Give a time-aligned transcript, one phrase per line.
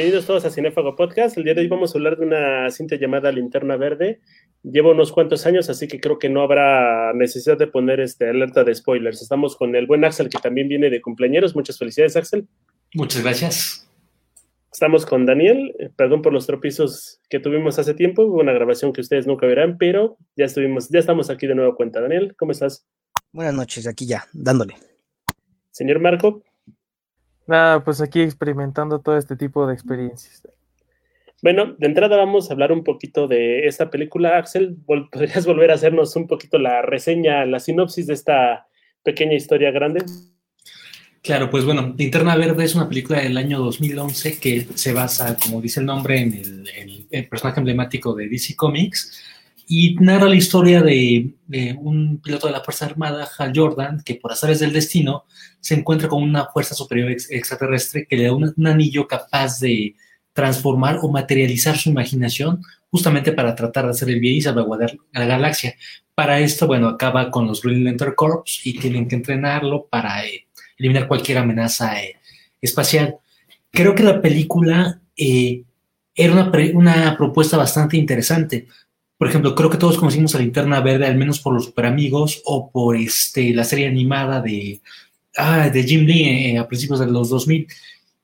[0.00, 1.36] Bienvenidos todos a Cinefago Podcast.
[1.36, 4.22] El día de hoy vamos a hablar de una cinta llamada Linterna Verde.
[4.62, 8.64] Llevo unos cuantos años, así que creo que no habrá necesidad de poner este alerta
[8.64, 9.20] de spoilers.
[9.20, 11.54] Estamos con el buen Axel, que también viene de cumpleaños.
[11.54, 12.48] Muchas felicidades, Axel.
[12.94, 13.90] Muchas gracias.
[14.72, 15.74] Estamos con Daniel.
[15.96, 18.24] Perdón por los tropizos que tuvimos hace tiempo.
[18.24, 22.00] una grabación que ustedes nunca verán, pero ya estuvimos, ya estamos aquí de nuevo cuenta.
[22.00, 22.86] Daniel, ¿cómo estás?
[23.32, 24.76] Buenas noches, aquí ya, dándole.
[25.72, 26.42] Señor Marco.
[27.50, 30.46] Nada, pues aquí experimentando todo este tipo de experiencias.
[31.42, 34.38] Bueno, de entrada vamos a hablar un poquito de esta película.
[34.38, 38.68] Axel, ¿podrías volver a hacernos un poquito la reseña, la sinopsis de esta
[39.02, 40.04] pequeña historia grande?
[41.22, 45.60] Claro, pues bueno, Linterna Verde es una película del año 2011 que se basa, como
[45.60, 49.24] dice el nombre, en el, el personaje emblemático de DC Comics
[49.72, 51.32] y narra la historia de,
[51.78, 55.26] un piloto de la Fuerza Armada, Hal Jordan, que por azares del destino
[55.60, 59.94] se encuentra con una fuerza superior extraterrestre que le da un, anillo capaz de
[60.32, 65.20] transformar o materializar su imaginación justamente para tratar de hacer el bien y salvaguardar a
[65.20, 65.76] la galaxia.
[66.16, 70.48] Para esto, bueno, acaba con los Green Lantern Corps y tienen que entrenarlo para eh,
[70.78, 72.16] eliminar cualquier amenaza eh,
[72.60, 73.18] espacial.
[73.70, 75.62] Creo que la película eh,
[76.12, 78.66] era una, una propuesta bastante interesante
[79.20, 82.40] por ejemplo, creo que todos conocimos a Linterna Verde, al menos por los Super Amigos
[82.46, 84.80] o por este, la serie animada de,
[85.36, 87.66] ah, de Jim Lee eh, a principios de los 2000.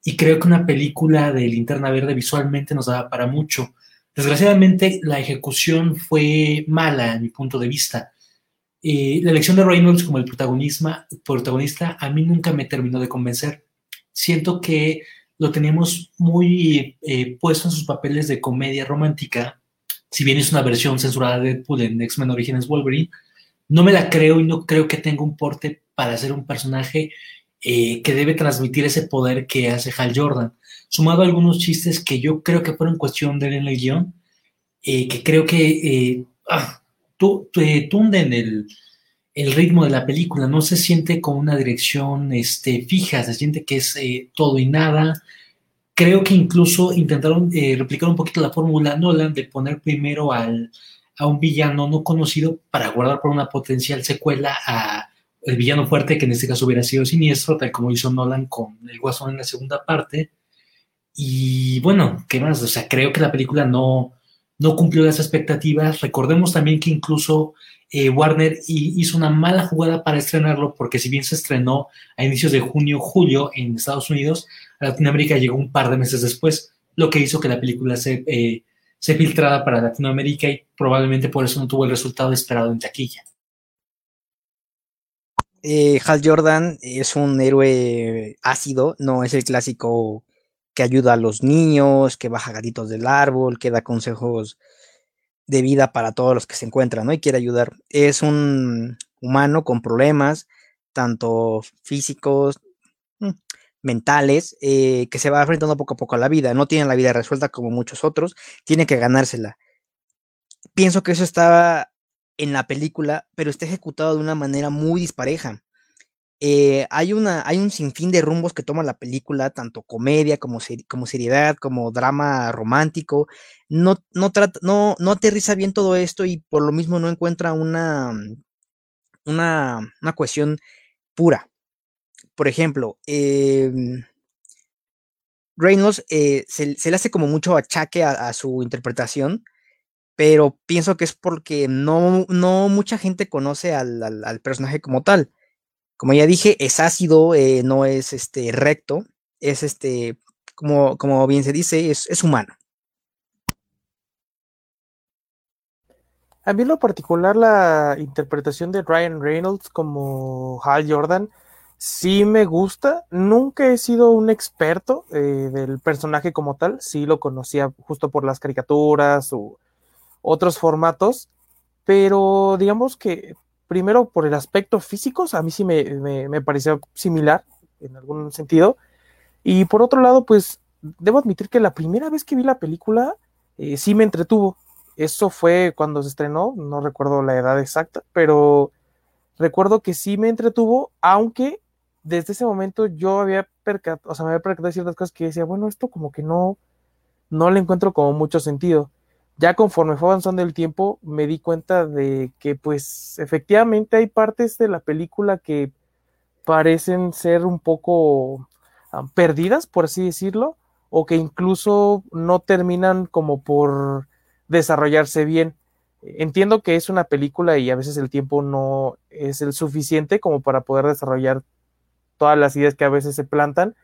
[0.06, 3.74] Y creo que una película de Linterna Verde visualmente nos daba para mucho.
[4.14, 8.12] Desgraciadamente, la ejecución fue mala, a mi punto de vista.
[8.82, 13.66] Eh, la elección de Reynolds como el protagonista a mí nunca me terminó de convencer.
[14.12, 15.02] Siento que
[15.36, 19.60] lo teníamos muy eh, puesto en sus papeles de comedia romántica
[20.16, 23.10] si bien es una versión censurada de Deadpool en X-Men Origins Wolverine,
[23.68, 27.12] no me la creo y no creo que tenga un porte para ser un personaje
[27.60, 30.54] eh, que debe transmitir ese poder que hace Hal Jordan,
[30.88, 34.14] sumado a algunos chistes que yo creo que fueron cuestión de él en el guion,
[34.82, 36.80] eh, que creo que eh, ah,
[37.18, 38.68] tunden el,
[39.34, 43.66] el, ritmo de la película, no se siente con una dirección este, fija, se siente
[43.66, 43.98] que es
[44.34, 45.22] todo y nada,
[45.96, 50.70] creo que incluso intentaron eh, replicar un poquito la fórmula Nolan de poner primero al,
[51.18, 55.08] a un villano no conocido para guardar por una potencial secuela a
[55.42, 58.78] el villano fuerte, que en este caso hubiera sido siniestro, tal como hizo Nolan con
[58.88, 60.32] el Guasón en la segunda parte.
[61.14, 62.62] Y bueno, ¿qué más?
[62.62, 64.12] O sea, creo que la película no,
[64.58, 66.00] no cumplió las expectativas.
[66.00, 67.54] Recordemos también que incluso
[67.90, 72.52] eh, Warner hizo una mala jugada para estrenarlo, porque si bien se estrenó a inicios
[72.52, 74.46] de junio, julio en Estados Unidos,
[74.80, 78.64] Latinoamérica llegó un par de meses después, lo que hizo que la película se, eh,
[78.98, 83.22] se filtrara para Latinoamérica y probablemente por eso no tuvo el resultado esperado en taquilla.
[85.62, 90.22] Eh, Hal Jordan es un héroe ácido, no es el clásico
[90.76, 94.58] que ayuda a los niños, que baja gatitos del árbol, que da consejos
[95.46, 97.14] de vida para todos los que se encuentran, ¿no?
[97.14, 97.72] Y quiere ayudar.
[97.88, 100.48] Es un humano con problemas,
[100.92, 102.60] tanto físicos,
[103.20, 103.30] mm,
[103.82, 106.52] mentales, eh, que se va enfrentando poco a poco a la vida.
[106.54, 109.56] No tiene la vida resuelta como muchos otros, tiene que ganársela.
[110.74, 111.90] Pienso que eso estaba
[112.38, 115.62] en la película, pero está ejecutado de una manera muy dispareja.
[116.40, 120.60] Eh, hay, una, hay un sinfín de rumbos que toma la película, tanto comedia como,
[120.60, 123.26] seriedad, como drama romántico.
[123.68, 127.52] No, no, trata, no, no aterriza bien todo esto y por lo mismo no encuentra
[127.54, 128.12] una,
[129.24, 130.58] una, una cuestión
[131.14, 131.48] pura.
[132.34, 134.04] Por ejemplo, em,
[135.56, 139.44] Reynolds eh, se, le hace como mucho achaque a, su interpretación,
[140.16, 145.30] pero pienso que es porque no, no mucha gente conoce al personaje como tal
[145.96, 149.04] como ya dije, es ácido, eh, no es este, recto,
[149.40, 150.18] es este,
[150.54, 152.54] como, como bien se dice, es, humano.
[156.44, 161.28] A mí lo particular la interpretación de Ryan Reynolds como Hal Jordan
[161.76, 163.04] sí me gusta.
[163.10, 168.24] Nunca he sido un experto eh, del personaje como tal, sí lo conocía justo por
[168.24, 169.58] las caricaturas o
[170.22, 171.28] otros formatos,
[171.84, 173.34] pero digamos que
[173.68, 175.84] primero por el aspecto físico, a mí sí me,
[176.28, 177.44] me, pareció similar
[177.80, 178.76] en algún sentido.
[179.42, 183.16] Y por otro lado, pues debo admitir que la primera vez que vi la película
[183.58, 184.56] eh, sí me entretuvo.
[184.96, 188.72] Eso fue cuando se estrenó, no recuerdo la edad exacta, pero
[189.38, 191.60] recuerdo que sí me entretuvo, aunque
[192.02, 195.44] desde ese momento yo había percatado, o sea, me había percatado ciertas cosas que decía,
[195.44, 196.56] bueno, esto como que no,
[197.28, 198.90] no le encuentro como mucho sentido
[199.38, 204.56] ya conforme fue avanzando el tiempo, me di cuenta de que pues efectivamente hay partes
[204.58, 205.70] de la película que
[206.44, 208.48] parecen ser un poco
[209.14, 210.56] perdidas, por así decirlo,
[210.90, 214.08] o que incluso no terminan como por
[214.48, 215.54] desarrollarse bien.
[216.02, 220.40] Entiendo que es una película y a veces el tiempo no es el suficiente como
[220.40, 221.42] para poder desarrollar
[222.16, 223.74] todas las ideas que a veces se plantan,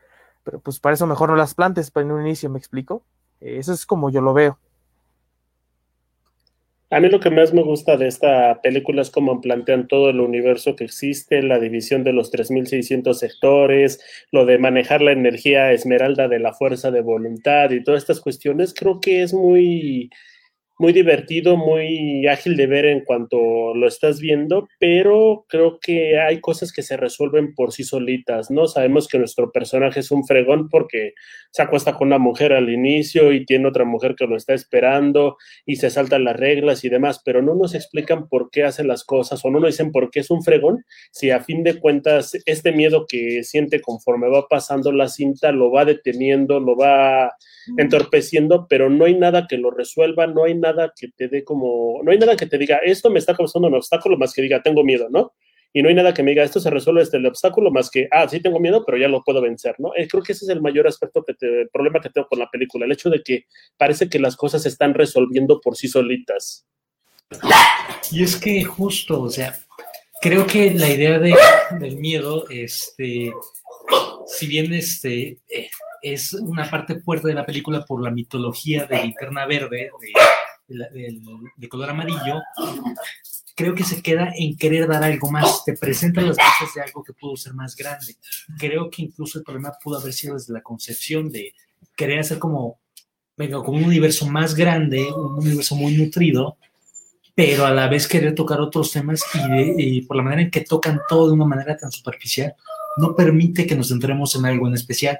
[0.43, 3.03] pero pues para eso mejor no las plantes en un inicio, ¿me explico?
[3.41, 4.57] Eso es como yo lo veo.
[6.93, 10.19] A mí lo que más me gusta de esta película es cómo plantean todo el
[10.19, 13.99] universo que existe, la división de los 3.600 sectores,
[14.31, 18.75] lo de manejar la energía esmeralda de la fuerza de voluntad y todas estas cuestiones.
[18.75, 20.11] Creo que es muy,
[20.79, 26.41] muy divertido, muy ágil de ver en cuanto lo estás viendo, pero creo que hay
[26.41, 28.67] cosas que se resuelven por sí solitas, ¿no?
[28.67, 31.13] Sabemos que nuestro personaje es un fregón porque
[31.51, 35.37] se acuesta con una mujer al inicio y tiene otra mujer que lo está esperando
[35.65, 39.03] y se saltan las reglas y demás, pero no nos explican por qué hace las
[39.03, 42.35] cosas o no nos dicen por qué es un fregón, si a fin de cuentas
[42.45, 47.31] este miedo que siente conforme va pasando la cinta lo va deteniendo, lo va
[47.77, 52.01] entorpeciendo, pero no hay nada que lo resuelva, no hay nada que te dé como,
[52.03, 54.63] no hay nada que te diga, esto me está causando un obstáculo más que diga,
[54.63, 55.33] tengo miedo, ¿no?
[55.75, 58.07] Y no hay nada que me diga, esto se resuelve desde el obstáculo más que,
[58.11, 59.91] ah, sí tengo miedo, pero ya lo puedo vencer, ¿no?
[59.95, 61.25] Eh, creo que ese es el mayor aspecto,
[61.71, 63.45] problema que tengo con la película, el hecho de que
[63.77, 66.67] parece que las cosas se están resolviendo por sí solitas.
[68.11, 69.57] Y es que justo, o sea,
[70.21, 71.35] creo que la idea de,
[71.79, 73.31] del miedo, este,
[74.27, 75.69] si bien este, eh,
[76.03, 80.11] es una parte fuerte de la película por la mitología de Linterna Verde, de,
[81.69, 82.41] color amarillo,
[83.55, 85.63] creo que se queda en querer dar algo más.
[85.65, 88.15] Te presenta las cosas de algo que pudo ser más grande.
[88.57, 91.53] Creo que incluso el problema pudo haber sido desde la concepción de
[91.95, 92.79] querer hacer como,
[93.37, 96.57] venga, como un universo más grande, un universo muy nutrido,
[97.35, 100.61] pero a la vez querer tocar otros temas y, y por la manera en que
[100.61, 102.53] tocan todo de una manera tan superficial,
[102.97, 105.19] no permite que nos centremos en algo en especial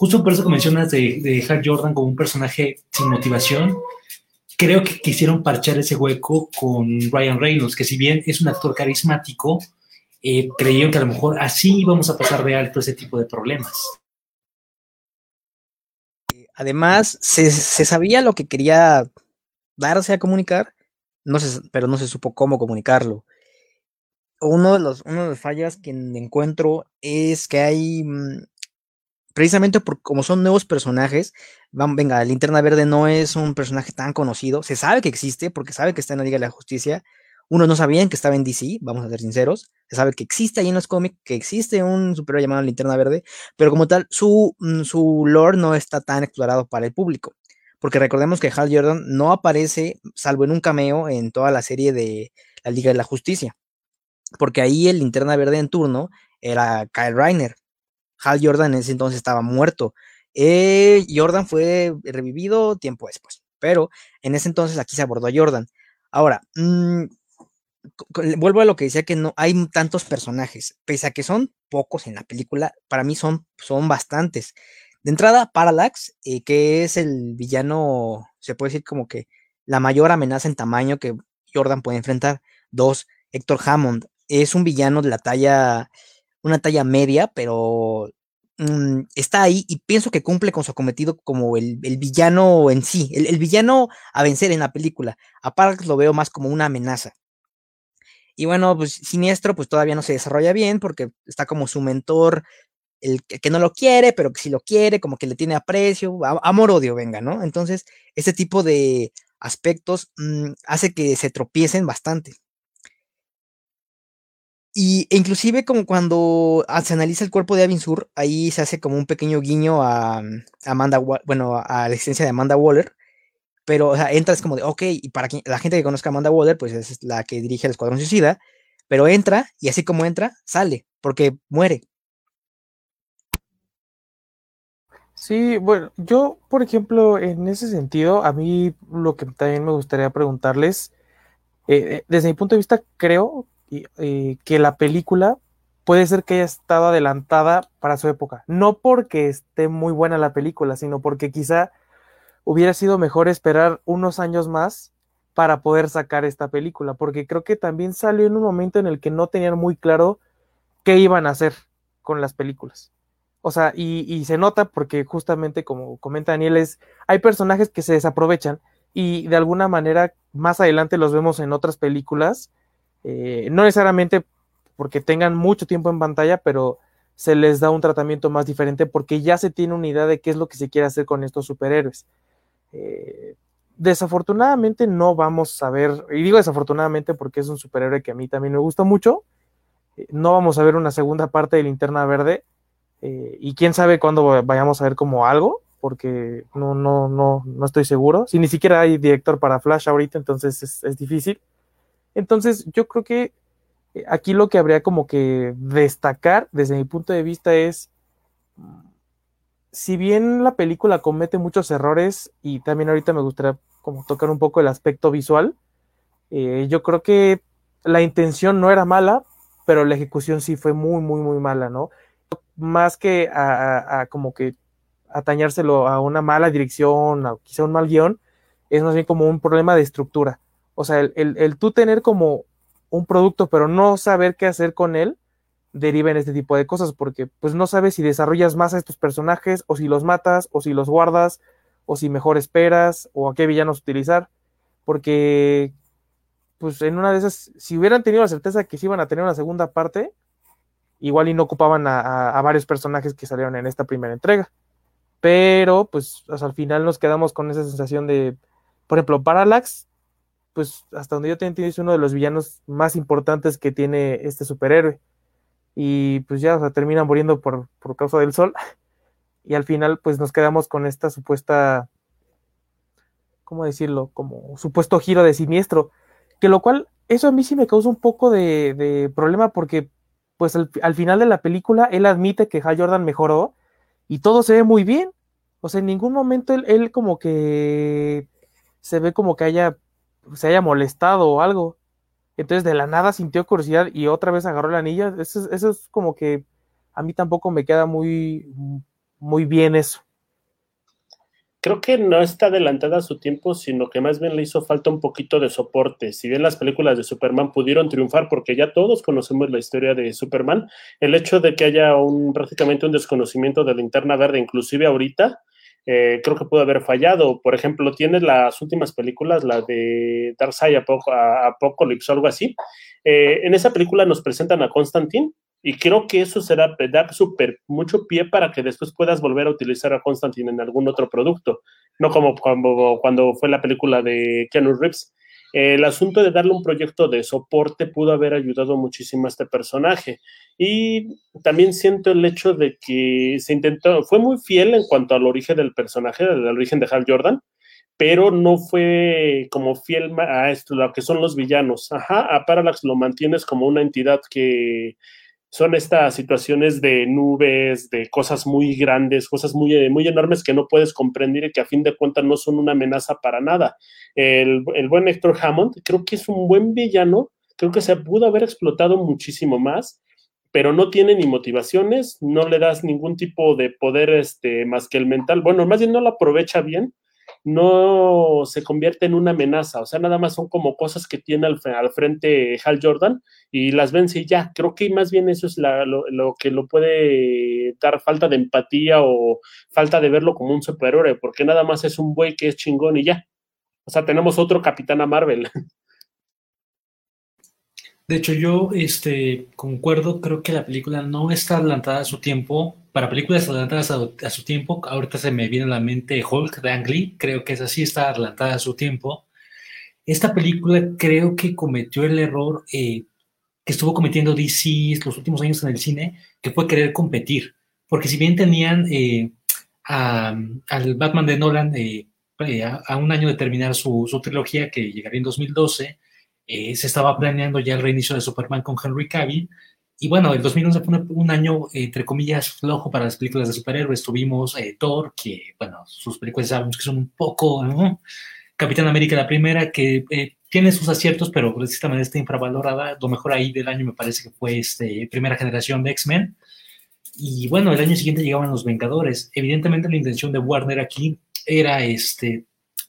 [0.00, 3.76] justo por eso que mencionas de, de Hal Jordan como un personaje sin motivación,
[4.60, 8.74] creo que quisieron parchar ese hueco con Ryan Reynolds, que si bien es un actor
[8.74, 9.58] carismático,
[10.22, 13.24] eh, creyeron que a lo mejor así íbamos a pasar de alto ese tipo de
[13.24, 13.72] problemas.
[16.54, 19.10] Además, se, sabía lo que quería
[19.76, 20.74] darse a comunicar,
[21.24, 21.38] no
[21.72, 23.24] pero no se supo cómo comunicarlo.
[24.42, 28.44] Uno de los, uno de las fallas que encuentro es que hay mm,
[29.34, 31.32] precisamente por como son nuevos personajes,
[31.72, 35.72] van, venga, Linterna Verde no es un personaje tan conocido, se sabe que existe porque
[35.72, 37.02] sabe que está en la Liga de la Justicia,
[37.48, 40.60] unos no sabían que estaba en DC, vamos a ser sinceros, se sabe que existe
[40.60, 43.24] ahí en los cómics, que existe un superhéroe llamado Linterna Verde,
[43.56, 47.34] pero como tal, su, mm, su lore no está tan explorado para el público,
[47.80, 51.92] porque recordemos que Hal Jordan no aparece, salvo en un cameo, en toda la serie
[51.92, 53.56] de la Liga de la Justicia,
[54.38, 56.10] porque ahí el Linterna Verde en turno
[56.40, 57.56] era Kyle Reiner,
[58.22, 59.94] Hal Jordan en ese entonces estaba muerto.
[60.34, 63.90] Eh, Jordan fue revivido tiempo después, pero
[64.22, 65.66] en ese entonces aquí se abordó a Jordan.
[66.10, 67.04] Ahora, mm,
[68.38, 72.06] vuelvo a lo que decía que no hay tantos personajes, pese a que son pocos
[72.06, 74.54] en la película, para mí son, son bastantes.
[75.02, 79.28] De entrada, Parallax, eh, que es el villano, se puede decir como que
[79.66, 81.14] la mayor amenaza en tamaño que
[81.54, 82.42] Jordan puede enfrentar.
[82.70, 85.90] Dos, Héctor Hammond, es un villano de la talla
[86.42, 88.10] una talla media, pero
[88.58, 93.10] mm, está ahí y pienso que cumple con su cometido como el, villano en sí,
[93.14, 95.16] el, villano a vencer en la película.
[95.42, 97.14] Aparte lo veo más como una amenaza.
[98.36, 102.44] Y bueno, pues Siniestro pues todavía no se desarrolla bien porque está como su mentor,
[103.00, 106.18] el que, no lo quiere, pero que sí lo quiere, como que le tiene aprecio,
[106.42, 107.42] amor-odio, venga, ¿no?
[107.42, 112.32] Entonces, este tipo de aspectos mm, hace que se tropiecen bastante.
[114.72, 118.78] Y e inclusive como cuando se analiza el cuerpo de Avin Sur, ahí se hace
[118.80, 122.94] como un pequeño guiño a, mm, Amanda, bueno, a la existencia de Amanda Waller,
[123.64, 126.30] pero o sea, entras como de, ok, y para la gente que conozca a Amanda
[126.30, 128.38] Waller, pues es la que dirige el Escuadrón Suicida,
[128.88, 131.82] pero entra, y así como entra, sale, porque muere.
[135.14, 140.10] Sí, bueno, yo, por ejemplo, en ese sentido, a mí lo que también me gustaría
[140.10, 140.92] preguntarles,
[141.68, 145.38] eh, eh, desde mi punto de vista, creo eh, que la película
[145.84, 148.44] puede ser que haya estado adelantada para su época.
[148.46, 151.72] No porque esté muy buena la película, sino porque quizá
[152.44, 154.92] hubiera sido mejor esperar unos años más
[155.34, 159.00] para poder sacar esta película, porque creo que también salió en un momento en el
[159.00, 160.18] que no tenían muy claro
[160.82, 161.54] qué iban a hacer
[162.02, 162.92] con las películas.
[163.42, 167.82] O sea, y, y se nota porque justamente como comenta Daniel, es, hay personajes que
[167.82, 168.60] se desaprovechan
[168.92, 172.50] y de alguna manera más adelante los vemos en otras películas
[173.04, 174.24] eh, no necesariamente
[174.76, 176.78] porque tengan mucho tiempo en pantalla, pero
[177.14, 180.30] se les da un tratamiento más diferente porque ya se tiene una idea de qué
[180.30, 182.06] es lo que se quiere hacer con estos superhéroes.
[182.72, 183.36] Eh,
[183.76, 188.28] desafortunadamente no vamos a ver, y digo desafortunadamente porque es un superhéroe que a mí
[188.28, 189.24] también me gusta mucho,
[189.96, 192.44] eh, no vamos a ver una segunda parte de Linterna Verde
[193.02, 197.66] eh, y quién sabe cuándo vayamos a ver como algo, porque no, no, no, no
[197.66, 198.26] estoy seguro.
[198.26, 201.40] Si ni siquiera hay director para Flash ahorita, entonces es, es difícil.
[202.14, 203.32] Entonces yo creo que
[203.94, 207.90] eh, aquí lo que habría como que destacar desde mi punto de vista es,
[209.72, 214.38] si bien la película comete muchos errores y también ahorita me gustaría como tocar un
[214.38, 215.54] poco el aspecto visual,
[216.30, 217.42] eh, yo creo que
[217.84, 219.24] la intención no era mala,
[219.66, 221.90] pero la ejecución sí fue muy, muy, muy mala, ¿no?
[222.56, 224.54] Más que a, como que
[225.08, 228.20] atañárselo a una mala dirección, o quizá un mal guion,
[228.68, 230.38] es más bien como un problema de estructura.
[230.74, 232.44] O sea, el, el, el tú tener como
[232.90, 235.16] un producto, pero no saber qué hacer con él,
[235.72, 238.96] deriva en este tipo de cosas, porque pues no sabes si desarrollas más a estos
[238.96, 241.40] personajes, o si los matas, o si los guardas,
[241.86, 244.28] o si mejor esperas, o a qué villanos utilizar,
[244.84, 245.72] porque
[246.58, 249.24] pues en una de esas, si hubieran tenido la certeza que se iban a tener
[249.24, 250.12] una segunda parte,
[250.98, 254.52] igual y no ocupaban a, varios personajes que salieron en esta primera entrega.
[255.20, 258.36] Pero pues al final nos quedamos con esa sensación de,
[258.86, 259.88] por ejemplo, Parallax
[260.52, 264.20] pues hasta donde yo te entiendo, es uno de los villanos más importantes que tiene
[264.22, 265.00] este superhéroe.
[265.74, 268.54] Y pues ya, o sea, termina muriendo por, por causa del sol.
[269.42, 271.88] Y al final, pues nos quedamos con esta supuesta,
[273.42, 274.10] ¿cómo decirlo?
[274.12, 275.90] Como supuesto giro de siniestro.
[276.40, 279.90] Que lo cual, eso a mí sí me causa un poco de, de problema porque,
[280.36, 283.54] pues al, al, final de la película, él admite que Hal Jordan mejoró
[284.08, 285.10] y todo se ve muy bien.
[285.62, 288.28] O sea, en ningún momento él, él como que
[288.80, 289.78] se ve como que haya
[290.34, 291.76] se haya molestado o algo.
[292.36, 295.14] Entonces de la nada sintió curiosidad y otra vez agarró la anilla.
[295.18, 296.44] Eso, eso es como que
[296.94, 298.46] a mí tampoco me queda muy,
[299.18, 300.00] muy bien eso.
[301.62, 304.88] Creo que no está adelantada a su tiempo, sino que más bien le hizo falta
[304.88, 306.14] un poquito de soporte.
[306.14, 310.14] Si bien las películas de Superman pudieron triunfar, porque ya todos conocemos la historia de
[310.14, 315.42] Superman, el hecho de que haya un prácticamente un desconocimiento de linterna verde, inclusive ahorita,
[315.86, 317.40] eh, creo que pudo haber fallado.
[317.42, 322.54] Por ejemplo, tiene las últimas películas, la de Darkseid Apocalypse o algo así.
[323.04, 325.32] Eh, en esa película nos presentan a Constantine
[325.62, 329.50] y creo que eso será dar súper mucho pie para que después puedas volver a
[329.50, 331.60] utilizar a Constantine en algún otro producto,
[331.98, 335.14] no como cuando, cuando fue la película de Keanu Reeves
[335.52, 340.20] el asunto de darle un proyecto de soporte pudo haber ayudado muchísimo a este personaje.
[340.58, 345.26] Y también siento el hecho de que se intentó, fue muy fiel en cuanto al
[345.26, 347.40] origen del personaje, al origen de Hal Jordan,
[347.96, 351.92] pero no fue como fiel a esto, lo que son los villanos.
[351.92, 354.96] Ajá, a Parallax lo mantienes como una entidad que
[355.50, 360.68] son estas situaciones de nubes, de cosas muy grandes, cosas muy, muy enormes que no
[360.68, 363.76] puedes comprender y que a fin de cuentas no son una amenaza para nada.
[364.14, 368.26] El, el buen Héctor Hammond creo que es un buen villano, creo que se pudo
[368.26, 370.00] haber explotado muchísimo más,
[370.52, 374.98] pero no tiene ni motivaciones, no le das ningún tipo de poder este, más que
[374.98, 375.42] el mental.
[375.42, 376.94] Bueno, más bien no lo aprovecha bien
[377.44, 381.46] no se convierte en una amenaza, o sea, nada más son como cosas que tiene
[381.46, 384.52] al, frente Hal Jordan y las vence y ya.
[384.54, 389.40] Creo que más bien eso es lo, que lo puede dar falta de empatía o
[389.70, 392.96] falta de verlo como un superhéroe, porque nada más es un buey que es chingón
[392.96, 393.26] y ya.
[393.84, 395.48] O sea, tenemos otro Capitán a Marvel.
[398.10, 402.76] De hecho, yo este, concuerdo, creo que la película no está adelantada a su tiempo.
[402.92, 406.70] Para películas adelantadas a, su tiempo, ahorita se me viene a la mente Hulk de
[406.72, 409.26] Ang Lee, creo que es así, está adelantada a su tiempo.
[410.04, 413.04] Esta película creo que cometió el error eh,
[413.64, 417.54] que estuvo cometiendo DC los últimos años en el cine, que fue querer competir.
[417.88, 419.30] Porque si bien tenían eh,
[419.84, 422.06] al Batman de Nolan eh,
[422.64, 425.98] a, un año de terminar su, su trilogía, que llegaría en 2012,
[426.52, 429.48] eh, se estaba planeando ya el reinicio de Superman con Henry Cavill.
[430.02, 434.02] Y bueno, el 2011 fue un, año, entre comillas, flojo para las películas de superhéroes.
[434.02, 437.62] Tuvimos eh, Thor, que, bueno, sus películas sabemos que son un poco...
[438.56, 442.96] Capitán América, la primera, que eh, tiene sus aciertos, pero manera está infravalorada.
[443.00, 446.36] Lo mejor ahí del año me parece que fue este, primera generación de X-Men.
[447.16, 449.30] Y bueno, el año siguiente llegaban los Vengadores.
[449.34, 452.44] Evidentemente la intención de Warner aquí era este,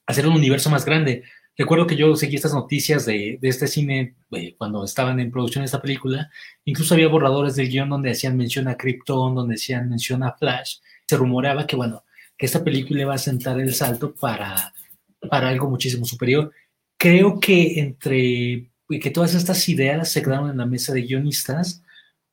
[0.06, 1.24] hacer un universo más grande.
[1.62, 5.68] Recuerdo que yo seguí estas noticias de, este cine eh, cuando estaban en producción de
[5.68, 6.32] esta película.
[6.66, 10.78] Incluso había borradores del guion donde hacían mención a Krypton, donde hacían mención a Flash.
[11.08, 12.04] Se rumoreaba que, bueno,
[12.36, 14.74] que esta película iba a sentar el salto para,
[15.30, 16.52] para algo muchísimo superior.
[16.98, 21.84] Creo que entre que todas estas ideas se quedaron en la mesa de guionistas,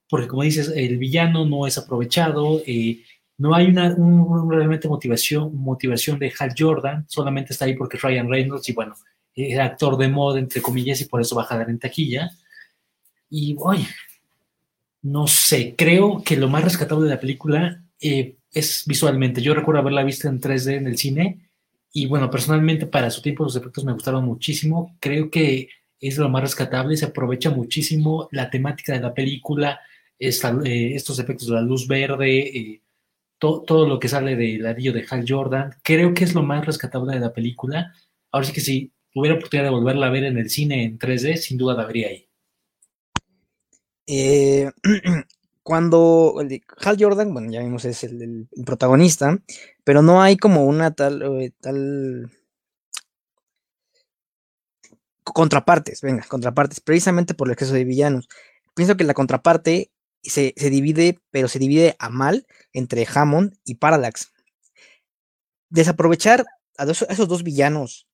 [0.08, 3.04] porque como dices, el villano no es aprovechado, eh,
[3.36, 8.30] no hay una un, realmente motivación, motivación de Hal Jordan, solamente está ahí porque Ryan
[8.30, 8.94] Reynolds y bueno,
[9.38, 12.30] es actor de moda, entre comillas, y por eso va a jalar en taquilla.
[13.30, 13.86] Y oye,
[15.02, 19.42] no sé, creo que lo más rescatable de la película eh, es visualmente.
[19.42, 21.48] Yo recuerdo haberla visto en 3D en el cine
[21.92, 24.96] y bueno, personalmente para su tiempo los efectos me gustaron muchísimo.
[25.00, 25.68] Creo que
[26.00, 29.80] es lo más rescatable, se aprovecha muchísimo la temática de la película,
[30.18, 32.82] eh, estos efectos de la luz verde, eh,
[33.38, 35.74] todo lo que sale del ladillo de Hal Jordan.
[35.82, 37.94] Creo que es lo más rescatable de la película.
[38.32, 41.38] Ahora sí que si tuviera oportunidad de volverla a ver en el cine en 3D,
[41.38, 42.28] sin duda la vería ahí.
[44.06, 44.70] Eh,
[45.64, 46.36] cuando
[46.76, 49.36] Hal Jordan, bueno, ya vimos es el, protagonista,
[49.82, 52.30] pero no hay como una tal, eh, tal
[55.24, 58.28] contrapartes, venga, contrapartes, precisamente por el exceso de villanos.
[58.76, 59.90] Pienso que la contraparte
[60.22, 64.32] se, divide, pero se divide a mal entre Hammond y Parallax.
[65.70, 66.46] Desaprovechar
[66.78, 68.07] a, esos dos villanos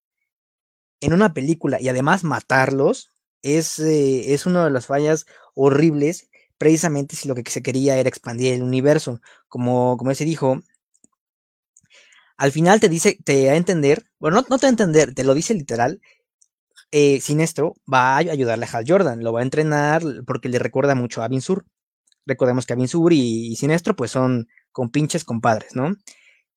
[1.00, 3.10] en una película y además matarlos
[3.42, 8.08] es, eh, es una de las fallas horribles precisamente si lo que se quería era
[8.08, 9.20] expandir el universo.
[9.48, 10.62] Como, como se dijo,
[12.36, 15.24] al final te dice, te da a entender, bueno, no, te da a entender, te
[15.24, 16.00] lo dice literal.
[16.90, 20.94] Eh, Sinestro va a ayudarle a Hal Jordan, lo va a entrenar porque le recuerda
[20.94, 21.66] mucho a Sur.
[22.26, 25.94] Recordemos que Abin Sur y, y Sinestro pues son con pinches compadres, ¿no?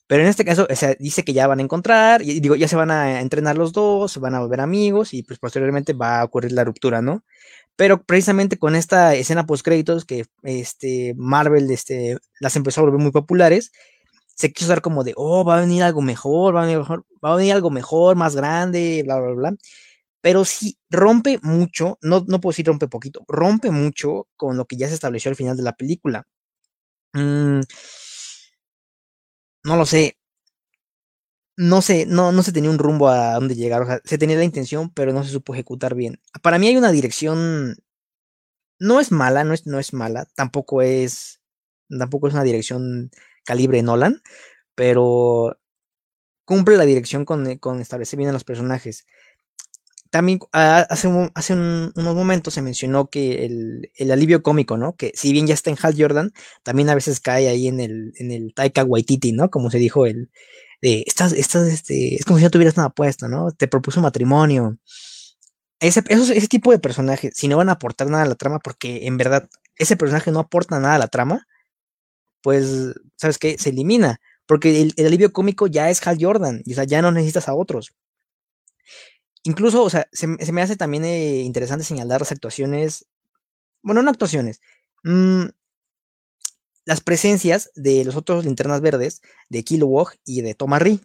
[0.08, 2.70] Pero en este caso, o sea, dice que ya van a encontrar, y digo, ya
[2.70, 6.22] se van a entrenar los dos, se van a volver amigos y pues posteriormente va
[6.22, 7.24] a ocurrir la ruptura, ¿no?
[7.76, 13.02] Pero precisamente con esta escena post créditos que este Marvel este, las empezó a volver
[13.02, 13.72] muy populares,
[14.36, 17.34] se quiso dar como de, oh, va a venir algo mejor, va a venir, va
[17.34, 19.56] a venir algo mejor, más grande, bla, bla, bla.
[20.22, 24.78] Pero sí rompe mucho, no, no puedo decir rompe poquito, rompe mucho con lo que
[24.78, 26.28] ya se estableció al final de la película.
[27.14, 27.62] Mm,
[29.64, 30.18] no lo sé,
[31.58, 33.82] no sé, no, no se tenía un rumbo a dónde llegar.
[33.82, 36.20] O sea, se tenía la intención, pero no se supo ejecutar bien.
[36.44, 37.78] Para mí hay una dirección.
[38.80, 40.28] No es mala, no es, no es mala.
[40.36, 41.42] Tampoco es.
[41.90, 43.10] Tampoco es una dirección
[43.46, 44.22] calibre Nolan.
[44.76, 45.58] Pero
[46.46, 49.08] cumple la dirección con, con establecer bien a los personajes.
[50.18, 54.96] También ah, hace, hace unos momentos se mencionó que el, alivio cómico, ¿no?
[54.96, 58.52] Que si bien ya está en Hal Jordan, también a veces cae ahí en el,
[58.56, 59.52] Taika Waititi, ¿no?
[59.52, 60.32] Como se dijo el,
[60.82, 63.52] estás, estás, este, es como si no tuvieras nada puesto, ¿no?
[63.52, 64.80] Te propuso matrimonio.
[65.80, 69.06] Ese, ese tipo de personajes, si no van a aportar nada a la trama, porque
[69.06, 71.46] en verdad ese personaje no aporta nada a la trama,
[72.42, 73.56] pues, ¿sabes qué?
[73.60, 74.20] Se elimina.
[74.48, 77.94] Porque el, alivio cómico ya es Hal Jordan, y ya no necesitas a otros.
[79.48, 83.06] Incluso, o sea, se, me hace también eh, interesante señalar las actuaciones,
[83.82, 84.60] bueno, no actuaciones,
[85.06, 85.46] mmm,
[86.84, 91.00] las presencias de los otros linternas verdes, de Kilowog y de Tomarri,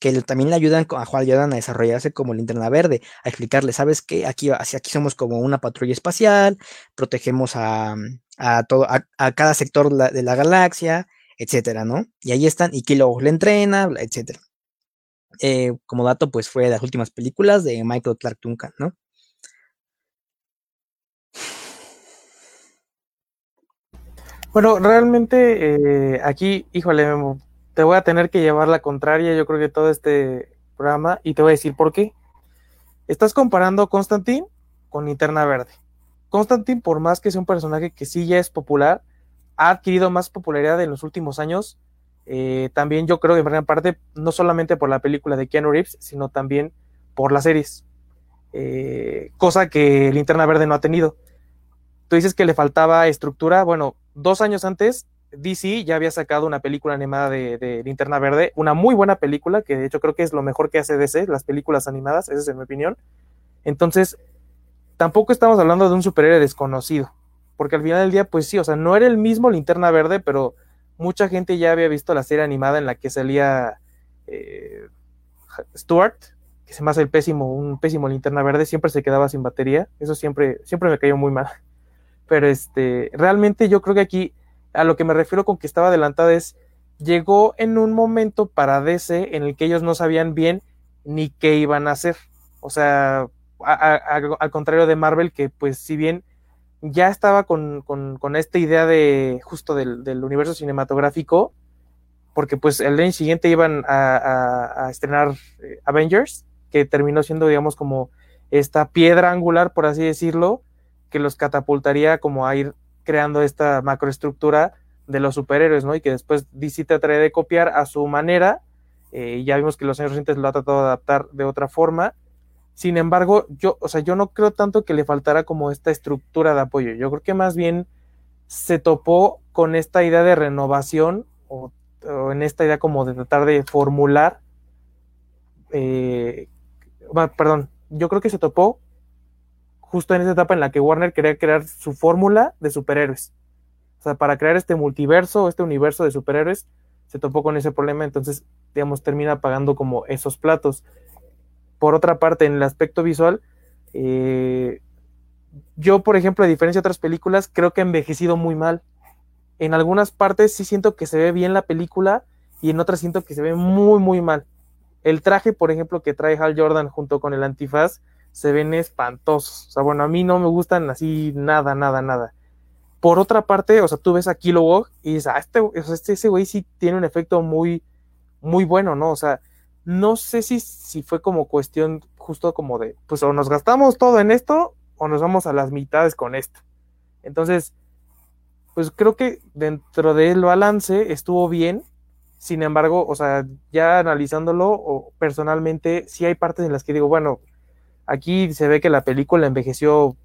[0.00, 4.02] que también le ayudan a Juan Jordan a desarrollarse como linterna verde, a explicarle, sabes
[4.02, 6.58] que aquí, aquí somos como una patrulla espacial,
[6.96, 7.94] protegemos a,
[8.38, 11.06] a todo, a, cada sector de la galaxia,
[11.38, 12.06] etcétera, ¿no?
[12.22, 14.40] Y ahí están, y Kilowog le entrena, etcétera.
[15.40, 18.92] Eh, como dato, pues fue de las últimas películas de Michael Clark Duncan, ¿no?
[24.52, 27.06] Bueno, realmente eh, aquí, híjole,
[27.74, 31.34] te voy a tener que llevar la contraria, yo creo que todo este programa, y
[31.34, 32.12] te voy a decir por qué.
[33.06, 34.46] Estás comparando Constantine
[34.88, 35.70] con Linterna Verde.
[36.28, 39.02] Constantine, por más que sea un personaje que sí ya es popular,
[39.56, 41.78] ha adquirido más popularidad en los últimos años.
[42.30, 45.70] Eh, también yo creo que en gran parte, no solamente por la película de Keanu
[45.70, 46.72] Reeves, sino también
[47.14, 47.86] por las series.
[48.52, 51.16] Eh, cosa que Linterna Verde no ha tenido.
[52.08, 53.64] Tú dices que le faltaba estructura.
[53.64, 58.74] Bueno, dos años antes, DC ya había sacado una película animada de, Linterna Verde, una
[58.74, 61.44] muy buena película, que de hecho creo que es lo mejor que hace DC, las
[61.44, 62.98] películas animadas, esa es mi opinión.
[63.64, 64.18] Entonces,
[64.98, 67.10] tampoco estamos hablando de un superhéroe desconocido,
[67.56, 70.20] porque al final del día, pues sí, o sea, no era el mismo Linterna Verde,
[70.20, 70.54] pero
[70.98, 73.80] mucha gente ya había visto la serie animada en la que salía
[74.26, 74.88] eh,
[75.76, 76.16] Stuart,
[76.66, 79.88] que se me hace el pésimo, un pésimo Linterna Verde, siempre se quedaba sin batería,
[80.00, 81.46] eso siempre, siempre me cayó muy mal.
[82.26, 84.34] Pero este, realmente yo creo que aquí
[84.74, 86.56] a lo que me refiero con que estaba adelantada es,
[86.98, 90.62] llegó en un momento para DC en el que ellos no sabían bien
[91.04, 92.16] ni qué iban a hacer.
[92.60, 93.28] O sea,
[93.60, 96.22] al contrario de Marvel, que pues si bien
[96.80, 97.82] ya estaba con,
[98.36, 101.52] esta idea de justo del, universo cinematográfico,
[102.34, 108.10] porque pues el año siguiente iban a, estrenar eh, Avengers, que terminó siendo digamos como
[108.50, 110.62] esta piedra angular, por así decirlo,
[111.10, 114.74] que los catapultaría como a ir creando esta macroestructura
[115.06, 115.94] de los superhéroes, ¿no?
[115.94, 118.60] Y que después DC trataría de copiar a su manera.
[119.10, 122.14] Eh, ya vimos que los años recientes lo ha tratado de adaptar de otra forma.
[122.78, 126.54] Sin embargo, yo, o sea, yo no creo tanto que le faltara como esta estructura
[126.54, 126.94] de apoyo.
[126.94, 127.88] Yo creo que más bien
[128.46, 131.72] se topó con esta idea de renovación o,
[132.30, 134.38] en esta idea como de tratar de formular,
[135.72, 136.46] eh,
[137.36, 138.78] perdón, yo creo que se topó
[139.80, 143.32] justo en esa etapa en la que Warner quería crear su fórmula de superhéroes.
[143.98, 146.68] O sea, para crear este multiverso, este universo de superhéroes,
[147.08, 150.84] se topó con ese problema, entonces, digamos, termina pagando como esos platos.
[151.78, 153.40] Por otra parte, en el aspecto visual,
[153.92, 154.80] eh,
[155.76, 158.82] yo, por ejemplo, a diferencia de otras películas, creo que ha envejecido muy mal.
[159.58, 162.24] En algunas partes sí siento que se ve bien la película
[162.60, 164.44] y en otras siento que se ve muy, muy mal.
[165.04, 168.00] El traje, por ejemplo, que trae Hal Jordan junto con el antifaz,
[168.32, 169.68] se ven espantosos.
[169.68, 172.34] O sea, bueno, a mí no me gustan así nada, nada, nada.
[173.00, 176.28] Por otra parte, o sea, tú ves a Kilowog y dices, ah, este, este, ese
[176.28, 177.82] güey sí tiene un efecto muy,
[178.40, 179.12] muy bueno, ¿no?
[179.12, 179.40] O sea,
[179.88, 184.20] no sé si, si fue como cuestión justo como de, pues o nos gastamos todo
[184.20, 186.60] en esto o nos vamos a las mitades con esto.
[187.22, 187.72] Entonces,
[188.74, 191.84] pues creo que dentro del balance estuvo bien.
[192.36, 197.08] Sin embargo, o sea, ya analizándolo o personalmente, sí hay partes en las que digo,
[197.08, 197.40] bueno,
[198.04, 200.18] aquí se ve que la película envejeció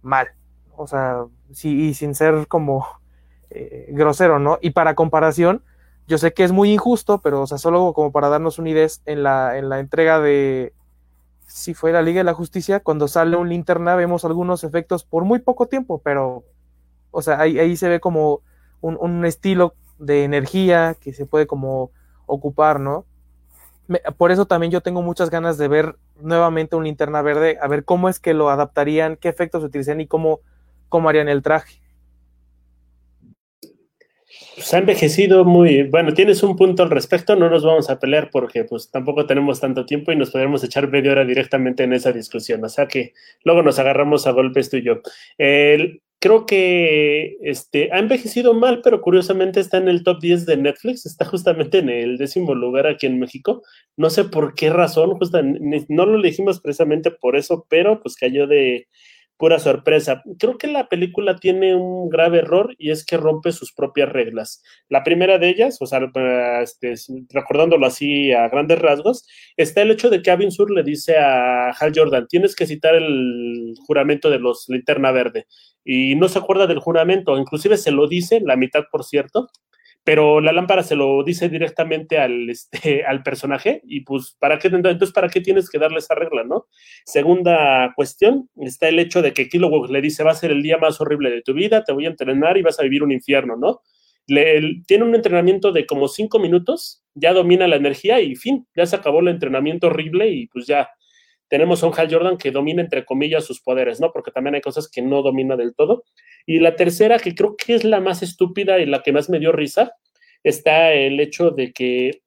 [0.00, 0.28] mal.
[0.74, 2.86] O sea, sí, y sin ser como
[3.50, 4.58] eh, grosero, ¿no?
[4.62, 5.62] Y para comparación,
[6.06, 8.86] yo sé que es muy injusto, pero, o sea, solo como para darnos una idea,
[9.06, 10.74] en la, en la entrega de,
[11.46, 15.24] si fue la Liga de la Justicia, cuando sale un linterna vemos algunos efectos por
[15.24, 16.44] muy poco tiempo, pero,
[17.10, 18.40] o sea, ahí, ahí se ve como
[18.80, 21.90] un, estilo de energía que se puede como
[22.26, 23.04] ocupar, ¿no?
[24.16, 27.84] por eso también yo tengo muchas ganas de ver nuevamente un linterna verde, a ver
[27.84, 30.40] cómo es que lo adaptarían, qué efectos utilizarían y cómo,
[30.88, 31.81] cómo harían el traje
[34.62, 38.30] pues ha envejecido muy, bueno, tienes un punto al respecto, no nos vamos a pelear
[38.30, 42.12] porque pues tampoco tenemos tanto tiempo y nos podríamos echar media hora directamente en esa
[42.12, 45.00] discusión, o sea que luego nos agarramos a golpes tú y yo.
[46.20, 51.06] creo que este, ha envejecido mal, pero curiosamente está en el top 10 de Netflix,
[51.06, 53.62] está justamente en el décimo lugar aquí en México,
[53.96, 55.18] no sé por qué razón,
[55.88, 58.86] no lo elegimos precisamente por eso, pero pues cayó de
[59.42, 60.22] pura sorpresa.
[60.38, 64.62] Creo que la película tiene un grave error y es que rompe sus propias reglas.
[64.88, 65.98] La primera de ellas, o sea,
[66.62, 66.94] este,
[67.28, 69.26] recordándolo así a grandes rasgos,
[69.56, 72.94] está el hecho de que Avin Sur le dice a Hal Jordan, tienes que citar
[72.94, 75.48] el juramento de los linterna verde.
[75.84, 79.48] Y no se acuerda del juramento, inclusive se lo dice, la mitad por cierto,
[80.04, 84.68] pero la lámpara se lo dice directamente al, este, al personaje y pues, ¿para qué?
[84.68, 86.66] Entonces, ¿para qué tienes que darle esa regla, no?
[87.04, 90.78] Segunda cuestión, está el hecho de que Kilowog le dice, va a ser el día
[90.78, 93.56] más horrible de tu vida, te voy a entrenar y vas a vivir un infierno,
[93.56, 93.80] ¿no?
[94.26, 98.86] Le, tiene un entrenamiento de como cinco minutos, ya domina la energía y fin, ya
[98.86, 100.88] se acabó el entrenamiento horrible y pues ya
[101.52, 104.10] tenemos a un Hal Jordan que domina entre comillas sus poderes, ¿no?
[104.10, 106.02] Porque también hay cosas que no domina del todo.
[106.46, 109.38] Y la tercera, que creo que es la más estúpida y la que más me
[109.38, 109.92] dio risa,
[110.42, 112.22] está el hecho de que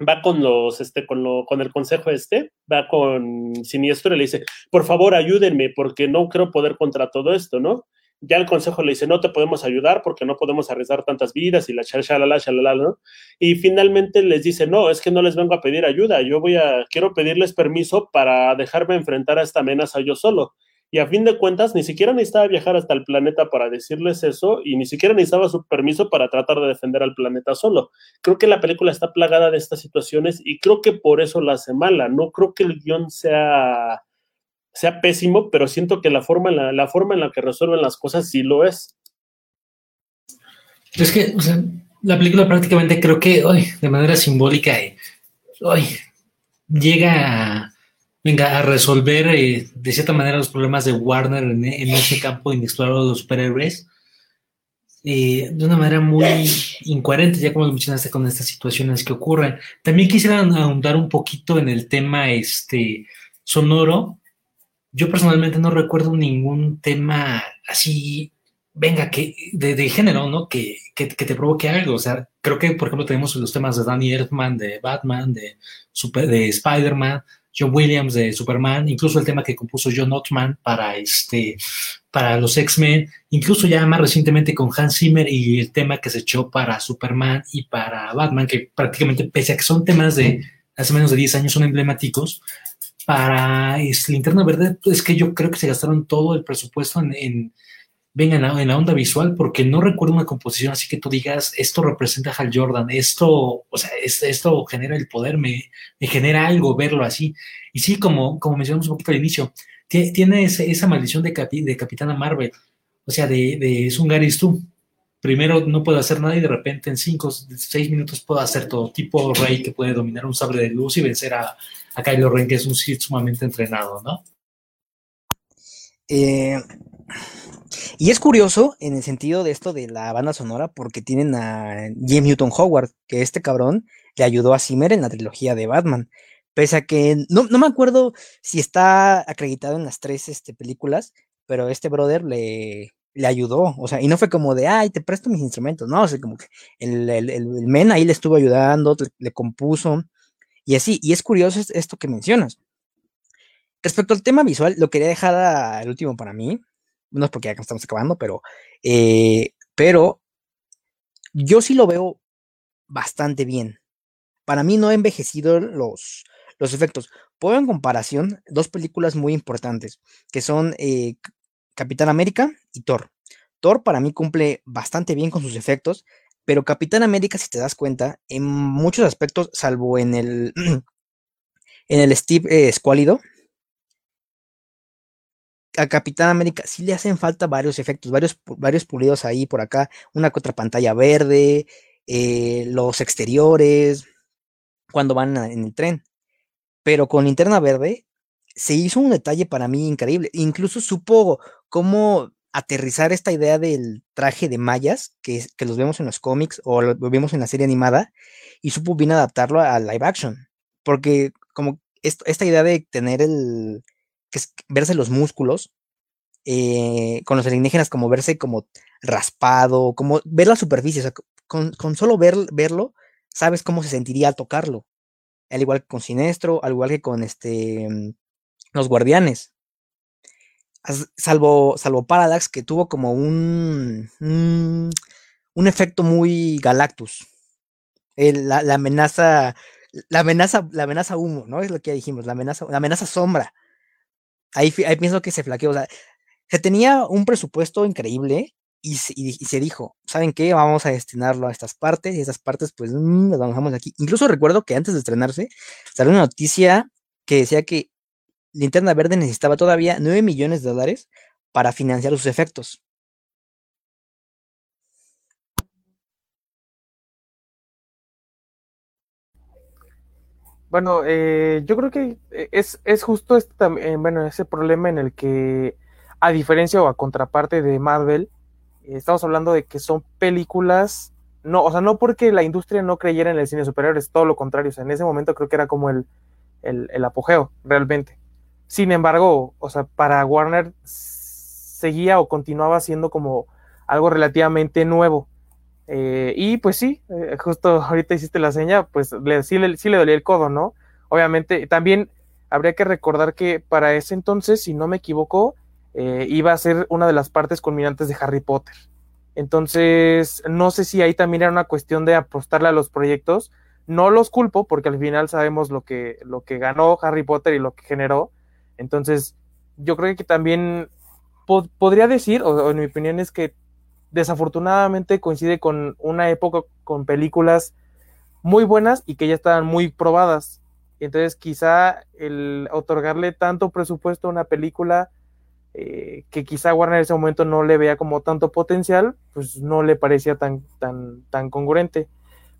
[0.00, 4.24] va con los, este, con, lo, con el consejo este, va con Siniestro y le
[4.24, 7.86] dice, por favor, ayúdenme, porque no creo poder contra todo esto, ¿no?
[8.20, 11.68] Ya el consejo le dice, no te podemos ayudar porque no podemos arriesgar tantas vidas
[11.68, 12.98] y la shalala, shalala, ¿no?
[13.38, 16.56] Y finalmente les dice, no, es que no les vengo a pedir ayuda, yo voy
[16.56, 20.54] a, quiero pedirles permiso para dejarme enfrentar a esta amenaza yo solo.
[20.90, 24.60] Y a fin de cuentas, ni siquiera necesitaba viajar hasta el planeta para decirles eso
[24.64, 27.90] y ni siquiera necesitaba su permiso para tratar de defender al planeta solo.
[28.22, 31.54] Creo que la película está plagada de estas situaciones y creo que por eso la
[31.54, 32.08] hace mala.
[32.08, 34.02] No creo que el guion sea
[34.76, 37.96] sea pésimo, pero siento que la forma, la, la forma en la que resuelven las
[37.96, 38.94] cosas sí lo es.
[40.92, 41.34] Es que
[42.02, 44.76] la película prácticamente creo que hoy, de manera simbólica,
[45.62, 45.98] hoy eh,
[46.68, 47.74] llega a,
[48.22, 53.04] venga, a resolver eh, de cierta manera los problemas de Warner en, ese campo inexplorado
[53.04, 53.88] de los superhéroes
[55.02, 59.56] de una manera muy incoherente, ya como lo mencionaste con estas situaciones que ocurren.
[59.84, 63.06] También quisiera ahondar un poquito en el tema este,
[63.44, 64.18] sonoro,
[64.96, 68.32] yo personalmente no recuerdo ningún tema así,
[68.72, 70.48] venga, que de, género, ¿no?
[70.48, 71.94] Que, que, te provoque algo.
[71.94, 75.58] O sea, creo que, por ejemplo, tenemos los temas de Danny Elfman, de Batman, de,
[75.92, 77.22] Super, de Spider-Man,
[77.56, 81.58] John Williams de Superman, incluso el tema que compuso John Ottman para, este,
[82.10, 86.20] para los X-Men, incluso ya más recientemente con Hans Zimmer y el tema que se
[86.20, 90.42] echó para Superman y para Batman, que prácticamente, pese a que son temas de
[90.74, 92.40] hace menos de 10 años, son emblemáticos,
[93.06, 97.52] para este, Linterna Verde, es que yo creo que se gastaron todo el presupuesto en,
[98.12, 101.82] venga en la, onda visual, porque no recuerdo una composición así que tú digas, esto
[101.84, 107.04] representa a Hal Jordan, esto, o sea, esto, genera el poder, me, genera algo verlo
[107.04, 107.32] así.
[107.72, 109.52] Y sí, como, como mencionamos un poquito al inicio,
[109.86, 112.50] tiene esa maldición de, de Capitana Marvel,
[113.04, 114.60] o sea, de, de es un Gary tú.
[115.20, 118.90] Primero no puedo hacer nada y de repente en 5, 6 minutos puedo hacer todo.
[118.90, 121.56] Tipo Rey que puede dominar un sable de luz y vencer a,
[121.96, 124.22] a Kylo Ren, que es un Sith sumamente entrenado, ¿no?
[126.08, 126.60] Eh,
[127.98, 131.88] y es curioso en el sentido de esto de la banda sonora porque tienen a
[132.06, 136.10] James Newton Howard, que este cabrón le ayudó a Zimmer en la trilogía de Batman.
[136.54, 141.12] Pese a que no, me acuerdo si está acreditado en las tres este, películas,
[141.46, 145.00] pero este brother le, le ayudó, o sea, y no fue como de, ay, te
[145.00, 146.46] presto mis instrumentos, no, o sea, como que
[146.78, 150.04] el, el, men ahí le estuvo ayudando, le, compuso,
[150.66, 152.58] y así, y es curioso esto que mencionas.
[153.82, 156.60] Respecto al tema visual, lo quería dejar al último para mí,
[157.12, 158.42] no es porque ya estamos acabando, pero,
[158.82, 160.20] eh, pero
[161.32, 162.20] yo sí lo veo
[162.88, 163.78] bastante bien.
[164.44, 166.24] Para mí no ha envejecido los,
[166.58, 167.10] los efectos.
[167.38, 170.00] Pongo en comparación dos películas muy importantes,
[170.32, 171.14] que son eh,
[171.76, 173.12] Capitán América y Thor.
[173.60, 176.04] Thor para mí cumple bastante bien con sus efectos,
[176.46, 180.52] pero Capitán América, si te das cuenta, en muchos aspectos, salvo en el,
[181.88, 183.20] en el Steve eh, Escuálido,
[185.76, 189.90] a Capitán América sí le hacen falta varios efectos, varios, varios pulidos ahí por acá,
[190.14, 191.66] una contra pantalla verde,
[192.06, 194.06] eh, los exteriores,
[194.92, 196.04] cuando van en el tren.
[196.82, 198.06] Pero con linterna verde
[198.54, 200.30] se hizo un detalle para mí increíble.
[200.32, 206.20] Incluso supo cómo aterrizar esta idea del traje de mayas, que, los vemos en los
[206.20, 208.14] cómics o lo vemos en la serie animada,
[208.62, 210.48] y supo bien adaptarlo a live action.
[210.82, 213.84] Porque como esta idea de tener el,
[214.30, 215.70] que es verse los músculos,
[216.46, 218.66] eh, con los alienígenas como verse como
[219.02, 221.12] raspado, como ver la superficie, o sea,
[221.46, 222.94] con, solo ver, verlo,
[223.28, 224.86] sabes cómo se sentiría al tocarlo.
[225.50, 228.14] Al igual que con Sinestro, al igual que con este mm,
[228.72, 229.52] los guardianes.
[231.16, 232.06] Salvo, salvo
[232.52, 237.26] que tuvo como un, un, efecto muy Galactus.
[238.16, 239.56] la, amenaza,
[240.08, 241.62] la amenaza, la amenaza humo, ¿no?
[241.62, 243.52] Es lo que ya dijimos, la amenaza, la amenaza sombra
[244.56, 245.72] ahí, pienso que se flaqueó.
[246.48, 250.54] Se tenía un presupuesto increíble y se, dijo, ¿saben qué?
[250.54, 253.92] Vamos a destinarlo a estas partes y esas partes, pues, mmm, las dejamos aquí.
[253.98, 255.48] Incluso recuerdo que antes de estrenarse,
[255.94, 256.88] salió una noticia
[257.26, 257.90] que decía que
[258.56, 261.08] Linterna Verde necesitaba todavía 9 millones de dólares
[261.52, 262.82] para financiar sus efectos.
[270.70, 274.98] Bueno, eh, yo creo que eh, es, es justo este, eh, bueno, ese problema en
[274.98, 275.76] el que,
[276.20, 278.30] a diferencia o a contraparte de Marvel,
[278.84, 281.12] estamos hablando de que son películas,
[281.44, 284.24] no, o sea, no porque la industria no creyera en el cine superior, es todo
[284.24, 286.04] lo contrario, o sea, en ese momento creo que era como el,
[286.62, 288.18] el, el apogeo, realmente.
[288.66, 293.46] Sin embargo, o sea, para Warner seguía o continuaba siendo como
[293.86, 295.28] algo relativamente nuevo.
[295.88, 299.88] Eh, y pues sí, eh, justo ahorita hiciste la seña, pues le, sí, le, sí
[299.88, 300.74] le dolía el codo, ¿no?
[301.08, 302.10] Obviamente, también
[302.50, 305.54] habría que recordar que para ese entonces, si no me equivoco,
[305.94, 308.74] eh, iba a ser una de las partes culminantes de Harry Potter.
[309.34, 313.52] Entonces, no sé si ahí también era una cuestión de apostarle a los proyectos.
[313.86, 317.58] No los culpo, porque al final sabemos lo que, lo que ganó Harry Potter y
[317.58, 318.30] lo que generó.
[318.78, 319.34] Entonces,
[319.76, 320.88] yo creo que también
[321.78, 323.54] podría decir, o en mi opinión es que
[324.10, 327.74] desafortunadamente coincide con una época con películas
[328.42, 330.60] muy buenas y que ya estaban muy probadas.
[330.98, 335.10] Entonces quizá el otorgarle tanto presupuesto a una película
[335.74, 339.82] eh, que quizá Warner en ese momento no le vea como tanto potencial, pues no
[339.82, 342.08] le parecía tan, tan, tan congruente.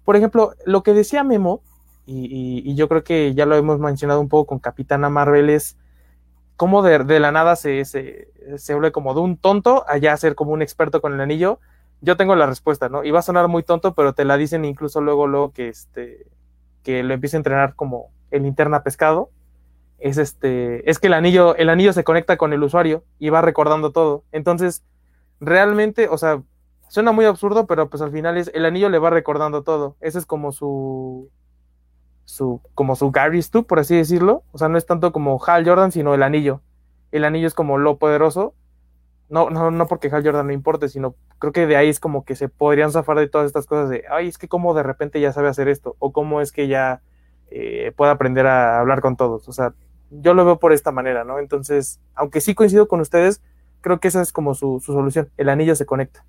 [0.05, 1.63] Por ejemplo, lo que decía Memo,
[2.05, 5.77] y, yo creo que ya lo hemos mencionado un poco con Capitana Marvel, es
[6.57, 10.35] cómo de, la nada se, se, se vuelve como de un tonto allá a ser
[10.35, 11.61] como un experto con el anillo.
[12.01, 13.05] Yo tengo la respuesta, ¿no?
[13.05, 16.27] Y va a sonar muy tonto, pero te la dicen incluso luego, luego que este,
[16.83, 19.31] que lo empieza a entrenar como el linterna pescado.
[19.99, 23.41] Es este, es que el anillo, el anillo se conecta con el usuario y va
[23.41, 24.25] recordando todo.
[24.31, 24.85] Entonces,
[25.41, 26.43] realmente, o sea,
[26.89, 29.97] suena muy absurdo, pero pues al final es, el anillo le va recordando todo.
[30.01, 31.31] Ese es como su,
[32.27, 34.43] su, como su Gary Stu, por así decirlo.
[34.53, 36.61] O sea, no es tanto como Hal Jordan, sino el anillo.
[37.13, 38.55] El anillo es como lo poderoso.
[39.31, 42.25] No, no, no porque Hal Jordan no importe, sino creo que de ahí es como
[42.25, 45.21] que se podrían zafar de todas estas cosas de, ay, es que como de repente
[45.21, 47.01] ya sabe hacer esto, o cómo es que ya
[47.51, 49.49] eh, puede aprender a hablar con todos.
[49.49, 49.73] O sea,
[50.11, 51.39] yo lo veo por esta manera, ¿no?
[51.39, 53.43] Entonces, aunque sí coincido con ustedes,
[53.81, 55.31] creo que esa es como su, su solución.
[55.37, 56.25] El anillo se conecta.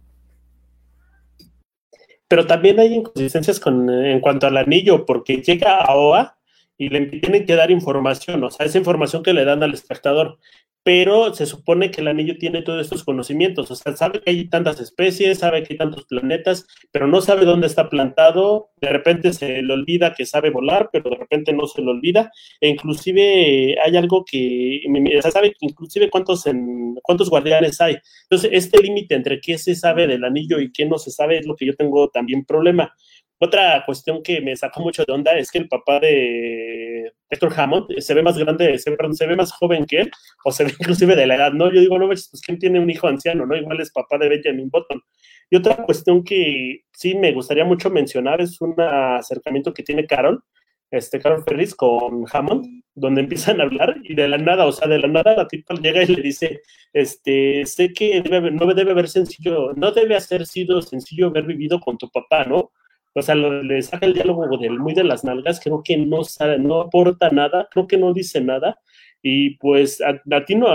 [2.28, 6.38] Pero también hay inconsistencias con, en cuanto al anillo, porque llega a OA
[6.78, 10.38] y le tienen que dar información, o sea, esa información que le dan al espectador
[10.88, 14.47] pero se supone que el anillo tiene todos estos conocimientos, o sea, sabe que hay
[14.47, 19.34] tantas especies, sabe que hay tantos planetas, pero no sabe dónde está plantado, de repente
[19.34, 23.76] se le olvida que sabe volar, pero de repente no se le olvida, e inclusive
[23.84, 24.80] hay algo que,
[25.17, 27.97] o sea, sabe inclusive cuántos, en, cuántos guardianes hay.
[28.23, 31.45] Entonces, este límite entre qué se sabe del anillo y qué no se sabe es
[31.45, 32.95] lo que yo tengo también problema.
[33.39, 38.00] Otra cuestión que me sacó mucho de onda es que el papá de Héctor Hammond
[38.00, 38.89] se ve más grande, se,
[39.28, 40.12] ve más joven que él,
[40.43, 41.71] o se ve inclusive de la edad, ¿no?
[41.71, 43.56] Yo digo, no, pues ¿quién tiene un hijo anciano, no?
[43.56, 45.02] Igual es papá de Benjamin Button.
[45.50, 50.43] Y otra cuestión que sí me gustaría mucho mencionar es un acercamiento que tiene Carol,
[50.89, 54.88] este Carol Ferris con Hammond, donde empiezan a hablar y de la nada, o sea,
[54.88, 56.62] de la nada la tipa llega y le dice,
[56.93, 61.97] este, sé que no debe haber sencillo, no debe haber sido sencillo haber vivido con
[61.97, 62.71] tu papá, ¿no?
[63.17, 66.60] O sea, le saca el diálogo del muy de las nalgas, creo que no sabe,
[66.60, 68.80] no aporta nada, creo que no dice nada.
[69.23, 70.67] Y pues a, ti no,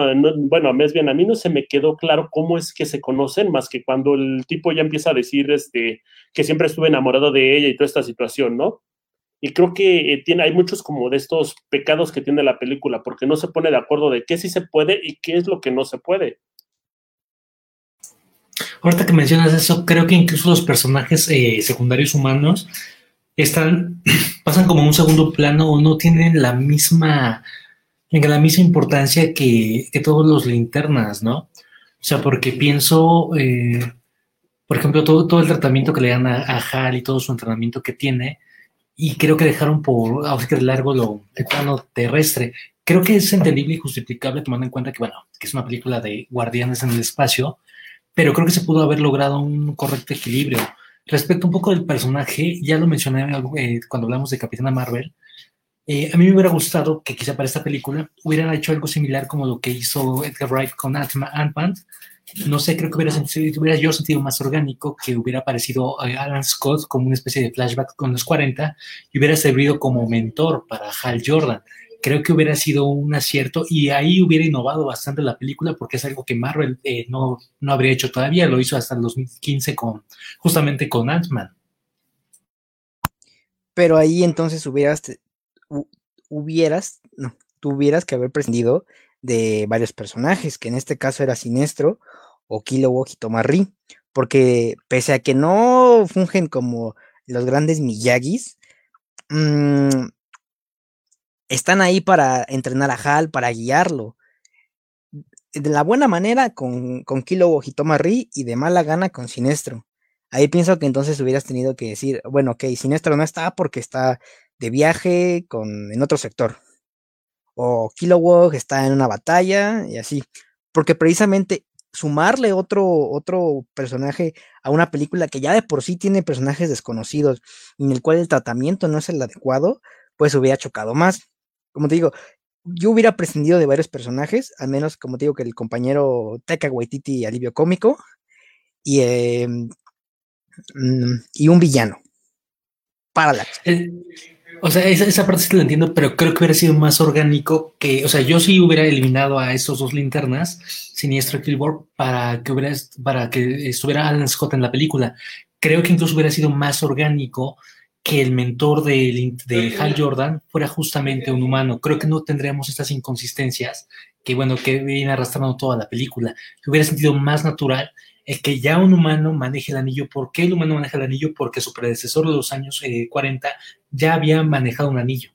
[0.48, 3.52] bueno, más bien a mí no se me quedó claro cómo es que se conocen,
[3.52, 6.02] más que cuando el tipo ya empieza a decir este,
[6.34, 8.82] que siempre estuve enamorado de ella y toda esta situación, ¿no?
[9.40, 13.04] Y creo que eh, tiene, hay muchos como de estos pecados que tiene la película,
[13.04, 15.60] porque no se pone de acuerdo de qué sí se puede y qué es lo
[15.60, 16.40] que no se puede.
[18.80, 22.68] Ahorita que mencionas eso, creo que incluso los personajes eh, secundarios humanos
[23.36, 24.02] están,
[24.44, 27.42] pasan como un segundo plano o no tienen la misma,
[28.10, 31.38] la misma importancia que, todos los linternas, ¿no?
[31.38, 33.92] O sea, porque pienso, eh,
[34.66, 37.82] por ejemplo, todo, todo el tratamiento que le dan a, Hal y todo su entrenamiento
[37.82, 38.38] que tiene,
[38.96, 42.52] y creo que dejaron por, a de largo lo, el plano terrestre.
[42.84, 46.00] Creo que es entendible y justificable tomando en cuenta que, bueno, que es una película
[46.00, 47.58] de guardianes en el espacio,
[48.14, 50.58] pero creo que se pudo haber logrado un correcto equilibrio.
[51.06, 55.12] Respecto un poco del personaje, ya lo mencioné eh, cuando hablamos de Capitana Marvel,
[55.86, 59.26] eh, a mí me hubiera gustado que quizá para esta película hubieran hecho algo similar
[59.26, 61.74] como lo que hizo Edgar Wright con Ant-Man.
[62.46, 66.44] No sé, creo que hubiera, sentido, yo sentido más orgánico que hubiera aparecido eh, Alan
[66.44, 68.76] Scott como una especie de flashback con los 40
[69.12, 71.62] y hubiera servido como mentor para Hal Jordan
[72.02, 76.04] creo que hubiera sido un acierto y ahí hubiera innovado bastante la película porque es
[76.04, 80.02] algo que Marvel eh, no, no habría hecho todavía, lo hizo hasta el 2015 con,
[80.38, 81.54] justamente con Ant-Man.
[83.72, 85.02] Pero ahí entonces hubieras,
[86.28, 88.84] hubieras, no, tuvieras que haber prescindido
[89.22, 92.00] de varios personajes, que en este caso era Sinestro
[92.48, 93.68] o Kilowog y Tomarri,
[94.12, 98.58] porque pese a que no fungen como los grandes Miyagis,
[99.30, 100.08] mmm,
[101.52, 104.16] están ahí para entrenar a Hal, para guiarlo.
[105.52, 107.60] De la buena manera con, con Kilo
[107.98, 109.86] Ri y de mala gana con Sinestro.
[110.30, 114.18] Ahí pienso que entonces hubieras tenido que decir, bueno, ok, Sinestro no está porque está
[114.58, 116.56] de viaje con, en otro sector.
[117.54, 120.24] O Kilowog está en una batalla y así.
[120.72, 126.22] Porque precisamente sumarle otro, otro personaje a una película que ya de por sí tiene
[126.22, 127.42] personajes desconocidos,
[127.76, 129.82] en el cual el tratamiento no es el adecuado,
[130.16, 131.31] pues hubiera chocado más
[131.72, 132.12] como te digo,
[132.64, 136.70] yo hubiera prescindido de varios personajes, al menos como te digo que el compañero Teca
[136.70, 137.98] Waititi alivio cómico
[138.84, 139.68] y, em,
[140.74, 142.00] mm, y un villano
[143.12, 143.46] para la
[144.64, 148.04] o sea, esa, parte sí la entiendo, pero creo que hubiera sido más orgánico que,
[148.04, 150.60] o sea, yo sí hubiera eliminado a esos dos linternas,
[150.94, 155.16] Siniestro y Killboard, para que hubiera, para que estuviera Alan Scott en la película.
[155.58, 157.56] Creo que incluso hubiera sido más orgánico
[158.02, 161.80] que el mentor de, de, Hal Jordan fuera justamente un humano.
[161.80, 163.88] Creo que no tendríamos estas inconsistencias
[164.24, 166.34] que, bueno, que viene arrastrando toda la película.
[166.66, 167.90] Hubiera sentido más natural
[168.24, 170.08] el que ya un humano maneje el anillo.
[170.08, 171.32] ¿Por qué el humano maneja el anillo?
[171.36, 173.52] Porque su predecesor de los años 40 eh,
[173.90, 175.30] ya había manejado un anillo.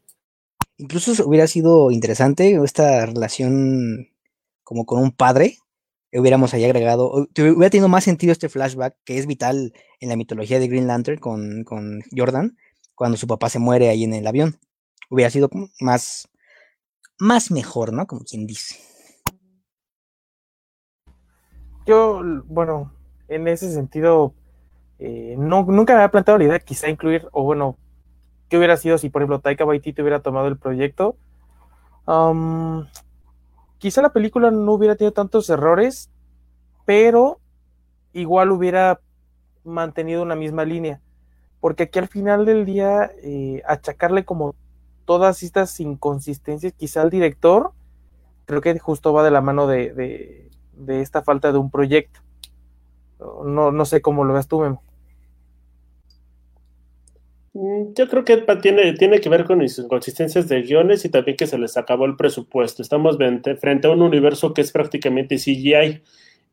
[0.78, 4.10] Incluso hubiera sido interesante esta relación
[4.64, 5.58] como con un padre,
[6.14, 10.60] hubiéramos ahí agregado, hubiera tenido más sentido este flashback que es vital en la mitología
[10.60, 12.58] de Green Lantern con, con Jordan,
[12.96, 14.60] cuando su papá se muere ahí en el avión.
[15.10, 16.30] Hubiera sido más,
[17.20, 18.06] más mejor, ¿no?
[18.08, 18.78] Como quien dice.
[21.86, 22.94] Yo, bueno,
[23.30, 24.34] en ese sentido,
[25.00, 27.78] eh, no, nunca me había planteado la idea quizá incluir, o bueno,
[28.50, 31.18] ¿qué hubiera sido si, por ejemplo, Taika Waititi hubiera tomado el proyecto?
[33.80, 36.10] quizá la película no hubiera tenido tantos errores,
[36.86, 37.42] pero
[38.14, 39.02] igual hubiera
[39.68, 41.02] mantenido una misma línea.
[41.60, 44.56] Porque aquí al final del día, eh, achacarle como
[45.06, 47.72] todas estas inconsistencias, quizá al director,
[48.46, 52.22] creo que justo va de la mano de, de esta falta de un proyecto.
[53.20, 54.84] No, no sé cómo lo ves tú, Memo.
[57.58, 61.48] Mm, yo creo que tiene, tiene que ver con inconsistencias de guiones y también que
[61.48, 62.84] se les acabó el presupuesto.
[62.84, 63.18] Estamos
[63.60, 66.04] frente a un universo que es prácticamente CGI.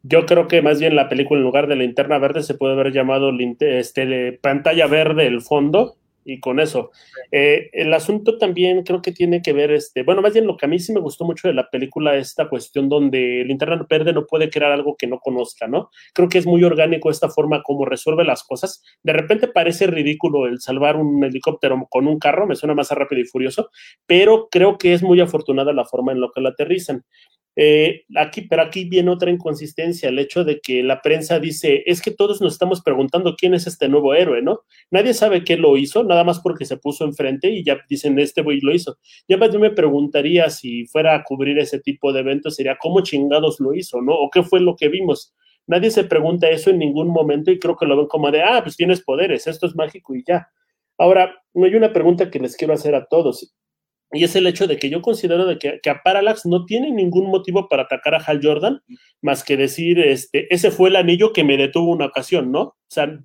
[0.07, 2.93] Yo creo que más bien la película, en lugar de linterna verde, se puede haber
[2.93, 6.91] llamado este, pantalla verde el fondo, y con eso.
[7.31, 10.67] Eh, el asunto también creo que tiene que ver, este, bueno, más bien lo que
[10.67, 14.13] a mí sí me gustó mucho de la película, esta cuestión donde el internet verde
[14.13, 15.91] no puede crear algo que no conozca, ¿no?
[16.13, 18.83] Creo que es muy orgánico esta forma como resuelve las cosas.
[19.03, 23.23] De repente parece ridículo el salvar un helicóptero con un carro, me suena más rápido
[23.23, 23.71] y furioso,
[24.07, 27.05] pero creo que es muy afortunada la forma en la que lo aterrizan.
[27.57, 32.03] Eh, aquí, pero aquí viene otra inconsistencia, el hecho de que la prensa dice, es
[32.03, 34.63] que todos nos estamos preguntando quién es este nuevo héroe, ¿no?
[34.91, 38.43] Nadie sabe qué lo hizo, nada más porque se puso enfrente y ya dicen, este
[38.43, 38.99] güey lo hizo.
[39.29, 43.61] Ya yo me preguntaría si fuera a cubrir ese tipo de eventos, sería, ¿cómo chingados
[43.61, 44.15] lo hizo, no?
[44.15, 45.33] ¿O qué fue lo que vimos?
[45.67, 48.61] Nadie se pregunta eso en ningún momento y creo que lo ven como de, ah,
[48.63, 50.49] pues tienes poderes, esto es mágico y ya.
[50.99, 53.55] Ahora, hay una pregunta que les quiero hacer a todos.
[54.15, 57.29] Y es el hecho de que yo considero de que, a Parallax no tiene ningún
[57.29, 58.81] motivo para atacar a Hal Jordan,
[59.21, 62.61] más que decir, este, ese fue el anillo que me detuvo una ocasión, ¿no?
[62.62, 63.19] O sea,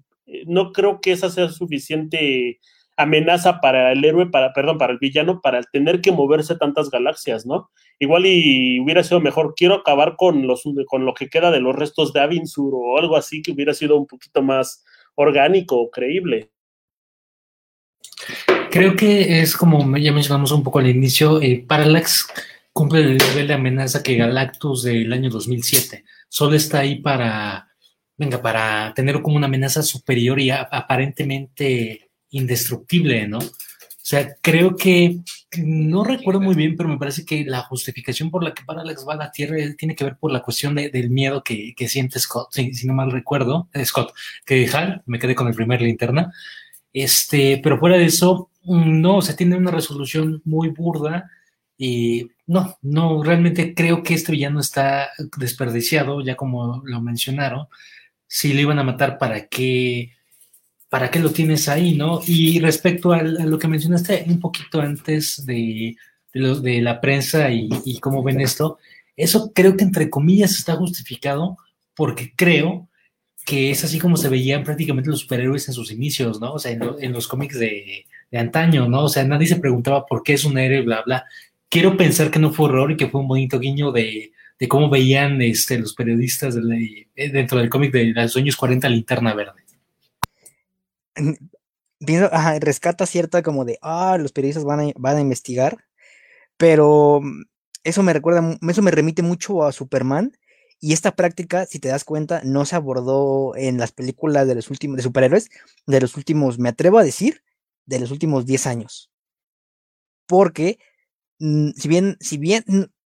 [0.46, 2.60] no creo que esa sea suficiente
[3.00, 7.46] amenaza para el héroe, para, perdón, para el villano, para tener que moverse tantas galaxias,
[7.46, 7.70] ¿no?
[7.98, 11.76] Igual y hubiera sido mejor, quiero acabar con, los, con lo que queda de los
[11.76, 14.84] restos de Avinsur o algo así que hubiera sido un poquito más
[15.16, 16.52] orgánico o creíble.
[18.72, 22.28] Creo que es como ya mencionamos un poco al inicio, eh, Parallax
[22.72, 26.06] cumple el nivel de amenaza que Galactus del año 2007.
[26.28, 27.68] Solo está ahí para,
[28.16, 33.40] venga, para tener como una amenaza superior y aparentemente indestructible, ¿no?
[33.40, 35.20] O sea, creo que
[35.58, 39.14] no recuerdo muy bien, pero me parece que la justificación por la que Parallax va
[39.14, 42.72] a la Tierra tiene que ver por la cuestión del miedo que, siente Scott, si,
[42.86, 44.14] no mal recuerdo, eh, Scott,
[44.46, 46.32] que Hal, me quedé con el primer linterna,
[46.94, 51.30] este, pero fuera de eso, no, o sea, tiene una resolución muy burda
[51.78, 57.68] y no, no, realmente creo que este villano está desperdiciado, ya como lo mencionaron.
[58.28, 60.14] Si lo iban a matar, ¿para qué?
[60.90, 62.22] ¿Para qué lo tienes ahí, no?
[62.26, 65.96] Y respecto a, lo que mencionaste un poquito antes de,
[66.34, 68.80] de, la prensa y, y cómo ven esto,
[69.16, 71.58] eso creo que entre comillas está justificado
[71.96, 72.90] porque creo
[73.46, 76.54] que es así como se veían prácticamente los superhéroes en sus inicios, ¿no?
[76.54, 78.06] O sea, en, los cómics de,
[78.38, 79.06] antaño, ¿no?
[79.06, 81.26] O sea, nadie se preguntaba por qué es un héroe, bla, bla.
[81.70, 84.32] Quiero pensar que no fue horror y que fue un bonito guiño de,
[84.68, 89.64] cómo veían este, los periodistas eh, dentro del cómic de los sueños 40 Linterna Verde.
[92.60, 95.78] rescata cierta como de, ah, los periodistas van a, van a investigar,
[96.58, 97.22] pero
[97.84, 100.34] eso me recuerda, eso me remite mucho a Superman,
[100.82, 104.70] y esta práctica, si te das cuenta, no se abordó en las películas de los
[104.70, 105.50] últimos, de superhéroes,
[105.86, 107.44] de los últimos, me atrevo a decir,
[107.90, 109.12] de los últimos 10 años.
[110.28, 110.80] Porque,
[111.40, 112.64] mm, si bien, si bien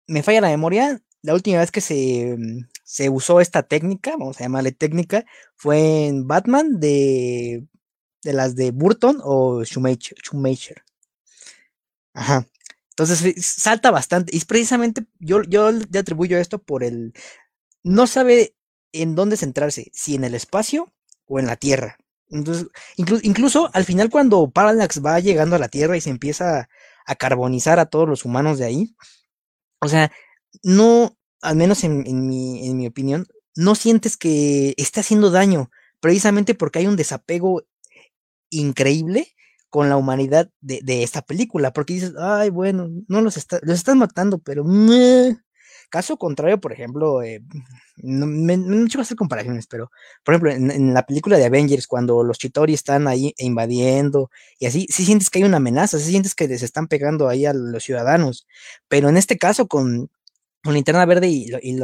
[0.07, 4.41] me falla la memoria, la última vez que se, mm, se usó esta técnica, vamos
[4.41, 5.24] a llamarle técnica,
[5.57, 7.66] fue en Batman de,
[8.22, 10.18] de las de Burton o Schumacher.
[10.22, 10.83] Schumacher.
[12.14, 12.47] Ajá.
[12.91, 14.37] Entonces salta bastante.
[14.37, 17.12] Y precisamente yo, yo le atribuyo esto por el,
[17.83, 18.55] no sabe
[18.93, 20.93] en dónde centrarse, si en el espacio
[21.27, 21.99] o en la Tierra.
[22.29, 22.66] Entonces,
[22.97, 26.68] incluso al final cuando Parallax va llegando a la Tierra y se empieza
[27.07, 28.97] a carbonizar a todos los humanos de ahí,
[29.81, 30.11] o sea,
[30.62, 35.70] no, al menos en, mi, opinión, no sientes que está haciendo daño,
[36.01, 37.62] precisamente porque hay un desapego
[38.51, 39.35] increíble
[39.68, 44.64] con la humanidad de, esta película, porque dices, ay, bueno, no los, está, matando, pero
[45.97, 47.42] Caso contrario, por ejemplo, eh,
[47.97, 49.90] no, me, no a hacer comparaciones, pero
[50.22, 54.86] por ejemplo, en, la película de Avengers, cuando los Chitori están ahí invadiendo y así,
[54.90, 57.82] sí sientes que hay una amenaza, sí sientes que les están pegando ahí a los
[57.82, 58.47] ciudadanos,
[58.88, 60.11] pero en este caso con,
[60.62, 61.78] con Linterna Verde y, y